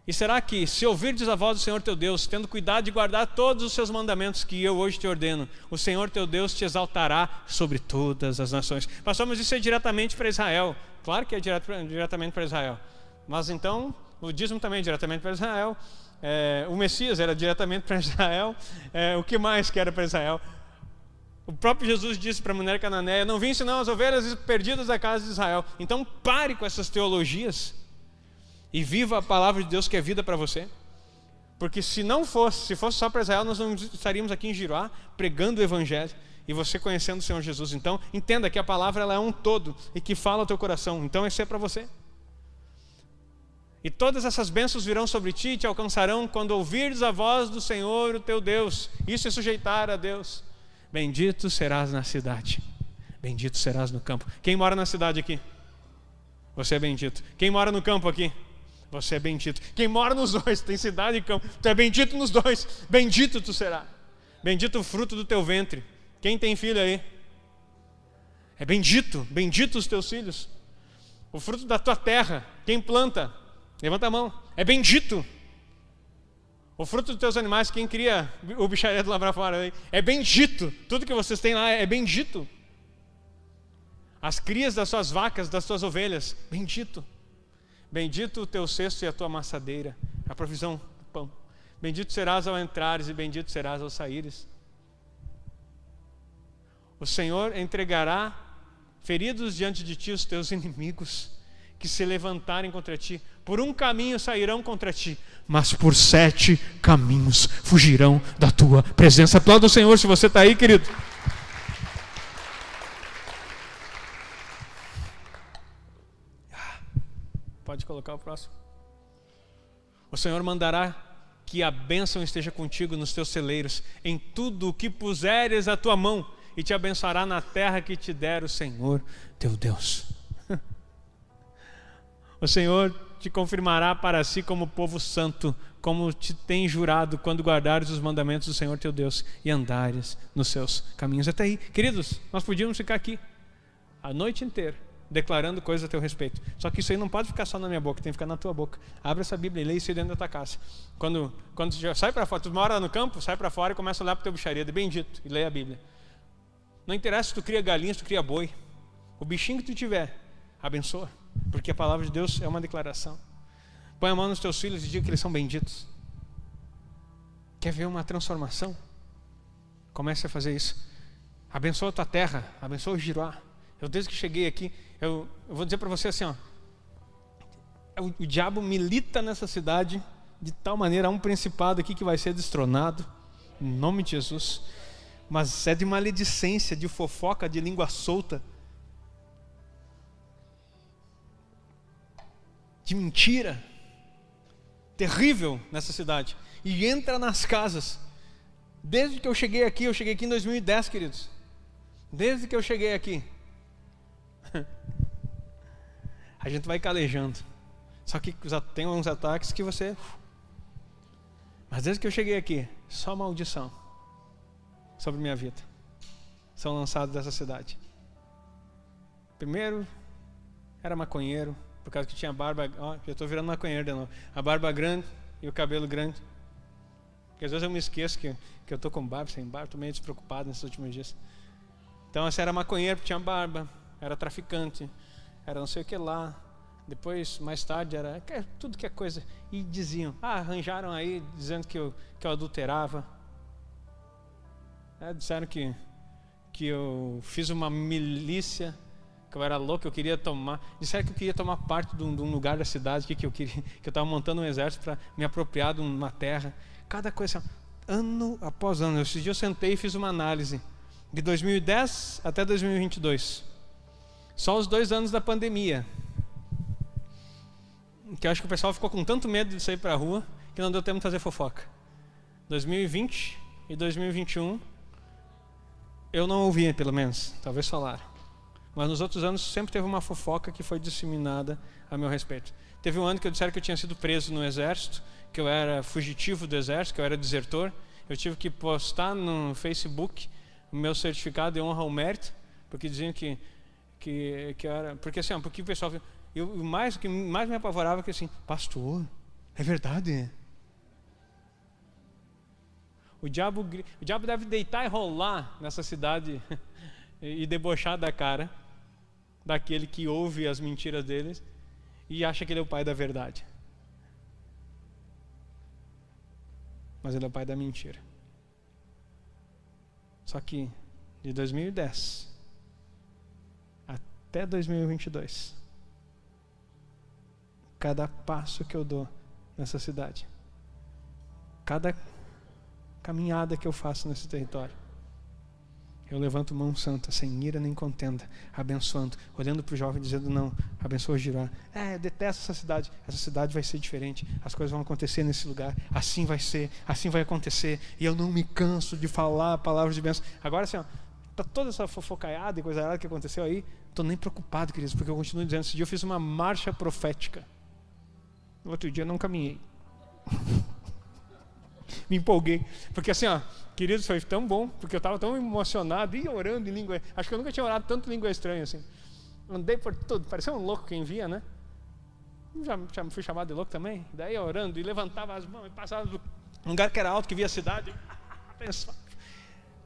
[0.07, 3.27] E será que, se ouvirdes a voz do Senhor teu Deus, tendo cuidado de guardar
[3.27, 7.43] todos os seus mandamentos que eu hoje te ordeno, o Senhor teu Deus te exaltará
[7.47, 8.87] sobre todas as nações.
[9.03, 10.77] Pastor, mas isso é diretamente para Israel.
[11.03, 12.79] Claro que é diretamente para Israel.
[13.27, 15.77] Mas então, o dízimo também é diretamente para Israel.
[16.23, 18.55] É, o Messias era diretamente para Israel.
[18.93, 20.41] É, o que mais que era para Israel?
[21.47, 24.99] O próprio Jesus disse para a mulher cananeia: Não vim senão as ovelhas perdidas da
[24.99, 25.64] casa de Israel.
[25.79, 27.75] Então pare com essas teologias
[28.73, 30.69] e viva a palavra de Deus que é vida para você.
[31.59, 34.91] Porque se não fosse, se fosse só para Israel, nós não estaríamos aqui em Giroá
[35.17, 36.11] pregando o evangelho
[36.47, 37.73] e você conhecendo o Senhor Jesus.
[37.73, 41.05] Então, entenda que a palavra ela é um todo e que fala ao teu coração.
[41.05, 41.89] Então, isso é para você.
[43.85, 47.61] E todas essas bênçãos virão sobre ti e te alcançarão quando ouvires a voz do
[47.61, 48.91] Senhor, o teu Deus.
[49.07, 50.43] Isso é sujeitar a Deus.
[50.93, 52.62] Bendito serás na cidade,
[53.20, 54.27] bendito serás no campo.
[54.43, 55.39] Quem mora na cidade aqui?
[56.57, 57.22] Você é bendito.
[57.37, 58.33] Quem mora no campo aqui?
[58.91, 59.61] Você é bendito.
[59.74, 62.87] Quem mora nos dois, tem cidade e campo, tu é bendito nos dois.
[62.89, 63.87] Bendito tu será.
[64.43, 65.85] Bendito o fruto do teu ventre.
[66.20, 67.01] Quem tem filho aí?
[68.59, 70.49] É bendito, bendito os teus filhos.
[71.31, 73.33] O fruto da tua terra, quem planta?
[73.83, 74.33] Levanta a mão.
[74.57, 75.24] É bendito.
[76.79, 80.70] O fruto dos teus animais, quem cria o bicharedo lá para fora, é bendito.
[80.89, 82.47] Tudo que vocês têm lá é bendito.
[84.20, 87.05] As crias das suas vacas, das suas ovelhas, bendito.
[87.91, 89.97] Bendito o teu cesto e a tua amassadeira,
[90.29, 91.33] a provisão do pão.
[91.81, 94.47] Bendito serás ao entrares e bendito serás ao saíres.
[96.99, 98.37] O Senhor entregará
[99.03, 101.36] feridos diante de ti os teus inimigos
[101.79, 103.20] que se levantarem contra ti.
[103.45, 109.39] Por um caminho sairão contra ti, mas por sete caminhos fugirão da tua presença.
[109.39, 110.89] Aplauda o Senhor se você está aí, querido.
[117.64, 118.55] Pode colocar o próximo.
[120.11, 120.95] O Senhor mandará
[121.45, 125.97] que a bênção esteja contigo nos teus celeiros, em tudo o que puseres a tua
[125.97, 129.03] mão, e te abençoará na terra que te der o Senhor
[129.39, 130.16] teu Deus.
[132.41, 137.91] O Senhor te confirmará para si como povo santo, como te tem jurado quando guardares
[137.91, 141.28] os mandamentos do Senhor teu Deus e andares nos seus caminhos.
[141.28, 143.18] Até aí, queridos, nós podíamos ficar aqui
[144.03, 146.41] a noite inteira declarando coisas a teu respeito.
[146.59, 148.37] Só que isso aí não pode ficar só na minha boca, tem que ficar na
[148.37, 148.78] tua boca.
[149.03, 150.59] Abre essa Bíblia e lê isso aí dentro da tua casa.
[150.99, 154.05] Quando, quando sai para fora, tu mora no campo, sai para fora e começa a
[154.05, 155.78] olhar para o teu bicharia, bendito, e lê a Bíblia.
[156.87, 158.51] Não interessa se tu cria galinha, se tu cria boi.
[159.18, 160.26] O bichinho que tu tiver,
[160.62, 161.09] abençoa.
[161.50, 163.18] Porque a palavra de Deus é uma declaração.
[163.98, 165.86] Põe a mão nos teus filhos e diga que eles são benditos.
[167.61, 168.76] Quer ver uma transformação?
[169.92, 170.86] Comece a fazer isso.
[171.50, 173.36] Abençoa a tua terra, abençoa o Giroá.
[173.80, 176.34] Eu desde que cheguei aqui, eu, eu vou dizer para você assim, ó,
[177.98, 180.02] o, o diabo milita nessa cidade
[180.40, 183.04] de tal maneira, há um principado aqui que vai ser destronado,
[183.61, 184.62] em nome de Jesus.
[185.28, 188.42] Mas é de maledicência, de fofoca, de língua solta
[192.87, 193.62] de mentira
[194.97, 197.99] terrível nessa cidade e entra nas casas.
[198.82, 201.28] Desde que eu cheguei aqui, eu cheguei aqui em 2010, queridos.
[202.11, 203.22] Desde que eu cheguei aqui,
[206.39, 207.41] a gente vai calejando.
[208.05, 208.32] Só que
[208.72, 209.97] tem uns ataques que você.
[211.68, 213.72] Mas desde que eu cheguei aqui, só maldição
[214.97, 215.61] sobre minha vida
[216.55, 217.76] são lançados dessa cidade.
[219.41, 219.84] Primeiro,
[220.84, 221.55] era maconheiro,
[221.87, 224.11] por causa que tinha barba, ó, já estou virando maconheiro de novo.
[224.34, 225.07] A barba grande
[225.41, 226.20] e o cabelo grande.
[227.28, 228.34] Porque às vezes eu me esqueço que,
[228.66, 231.16] que eu estou com barba, sem barba, estou meio despreocupado nesses últimos dias.
[232.11, 233.68] Então, você era maconheiro, tinha barba,
[234.01, 234.91] era traficante,
[235.47, 236.34] era não sei o que lá.
[236.89, 238.20] Depois, mais tarde, era
[238.59, 239.22] tudo que é coisa.
[239.53, 243.07] E diziam, ah, arranjaram aí dizendo que eu, que eu adulterava.
[245.01, 245.72] É, disseram que,
[246.53, 248.76] que eu fiz uma milícia
[249.37, 250.59] que eu era louco, eu queria tomar.
[250.80, 253.26] Disseram que eu queria tomar parte de um, de um lugar da cidade, que, que
[253.26, 256.55] eu queria, que eu estava montando um exército para me apropriar de uma terra.
[256.89, 257.43] Cada coisa,
[257.87, 259.01] ano após ano.
[259.01, 260.61] Esses dias eu sentei e fiz uma análise
[261.12, 263.45] de 2010 até 2022.
[264.34, 265.84] Só os dois anos da pandemia.
[268.18, 270.26] Que eu acho que o pessoal ficou com tanto medo de sair para a rua
[270.55, 271.62] que não deu tempo de fazer fofoca.
[272.49, 274.59] 2020 e 2021
[276.12, 278.16] eu não ouvi, pelo menos, talvez falaram.
[278.77, 281.59] Mas nos outros anos sempre teve uma fofoca que foi disseminada
[281.91, 282.53] a meu respeito.
[282.83, 285.03] Teve um ano que eu disseram que eu tinha sido preso no exército,
[285.33, 287.72] que eu era fugitivo do exército, que eu era desertor.
[288.07, 290.29] Eu tive que postar no Facebook
[290.70, 292.35] o meu certificado de honra ao mérito,
[292.68, 293.39] porque diziam que
[293.99, 295.91] que, que era, porque assim, porque o pessoal,
[296.35, 299.05] eu mais que mais me apavorava é que assim, pastor,
[299.55, 300.31] é verdade.
[303.22, 303.66] O diabo,
[304.01, 306.43] o diabo deve deitar e rolar nessa cidade
[307.22, 308.51] e debochar da cara
[309.47, 311.42] daquele que ouve as mentiras deles
[312.11, 313.47] e acha que ele é o pai da verdade.
[317.03, 317.99] Mas ele é o pai da mentira.
[320.26, 320.68] Só que
[321.22, 322.34] de 2010
[323.88, 325.55] até 2022,
[327.78, 329.09] cada passo que eu dou
[329.57, 330.26] nessa cidade
[331.66, 331.92] cada
[333.03, 334.74] caminhada que eu faço nesse território.
[336.09, 340.52] Eu levanto mão santa, sem ira nem contenda, abençoando, olhando para o jovem dizendo: Não,
[340.80, 341.48] abençoa Giró.
[341.74, 342.92] É, eu detesto essa cidade.
[343.09, 344.26] Essa cidade vai ser diferente.
[344.44, 345.76] As coisas vão acontecer nesse lugar.
[345.92, 347.80] Assim vai ser, assim vai acontecer.
[347.98, 350.24] E eu não me canso de falar palavras de bênção.
[350.44, 350.84] Agora, assim, ó,
[351.34, 355.11] tá toda essa fofocaiada e coisa errada que aconteceu aí, estou nem preocupado, queridos, porque
[355.11, 357.44] eu continuo dizendo: esse dia eu fiz uma marcha profética.
[358.64, 359.61] No outro dia eu não caminhei.
[362.11, 362.64] me empolguei.
[362.95, 363.41] Porque assim, ó,
[363.74, 367.01] queridos, foi tão bom, porque eu estava tão emocionado e orando em língua.
[367.16, 368.84] Acho que eu nunca tinha orado tanto em língua estranha assim.
[369.49, 371.43] Andei por tudo, parecia um louco quem via, né?
[372.64, 374.05] Já, já fui chamado de louco também.
[374.12, 376.20] Daí orando e levantava as mãos e passava do
[376.64, 377.95] lugar que era alto, que via a cidade.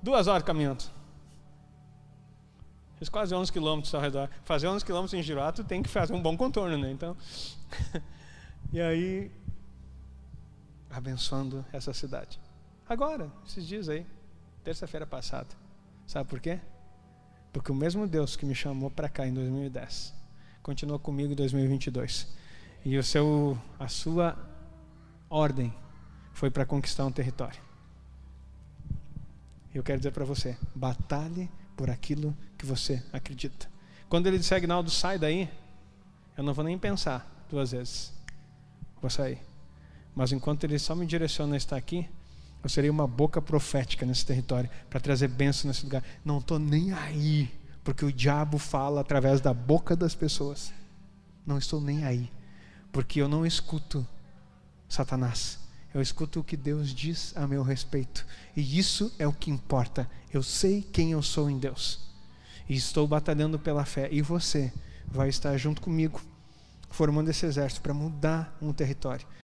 [0.03, 0.84] Duas horas caminhando.
[3.01, 4.28] Fiz quase 11 quilômetros ao redor.
[4.44, 6.90] Fazer 11 quilômetros em Girato tem que fazer um bom contorno, né?
[6.90, 7.16] Então,
[8.72, 9.30] e aí
[10.91, 12.41] abençoando essa cidade.
[12.88, 14.05] Agora, esses dias aí,
[14.64, 15.49] terça-feira passada.
[16.07, 16.59] Sabe por quê?
[17.53, 20.14] Porque o mesmo Deus que me chamou para cá em 2010
[20.62, 22.26] continua comigo em 2022.
[22.84, 24.36] E o seu, a sua
[25.28, 25.72] ordem
[26.32, 27.61] foi para conquistar um território.
[29.74, 33.68] Eu quero dizer para você: batalhe por aquilo que você acredita.
[34.09, 35.49] Quando ele disser, Agnaldo, sai daí,
[36.36, 38.12] eu não vou nem pensar duas vezes.
[39.01, 39.49] Vou sair.
[40.14, 42.08] Mas enquanto Ele só me direciona a estar aqui,
[42.62, 46.04] eu serei uma boca profética nesse território para trazer bênção nesse lugar.
[46.24, 47.50] Não estou nem aí,
[47.82, 50.72] porque o diabo fala através da boca das pessoas.
[51.46, 52.30] Não estou nem aí,
[52.92, 54.06] porque eu não escuto
[54.88, 55.58] Satanás.
[55.92, 58.24] Eu escuto o que Deus diz a meu respeito.
[58.54, 60.08] E isso é o que importa.
[60.32, 62.11] Eu sei quem eu sou em Deus.
[62.68, 64.08] E estou batalhando pela fé.
[64.12, 64.72] E você
[65.08, 66.20] vai estar junto comigo,
[66.90, 69.26] formando esse exército para mudar um território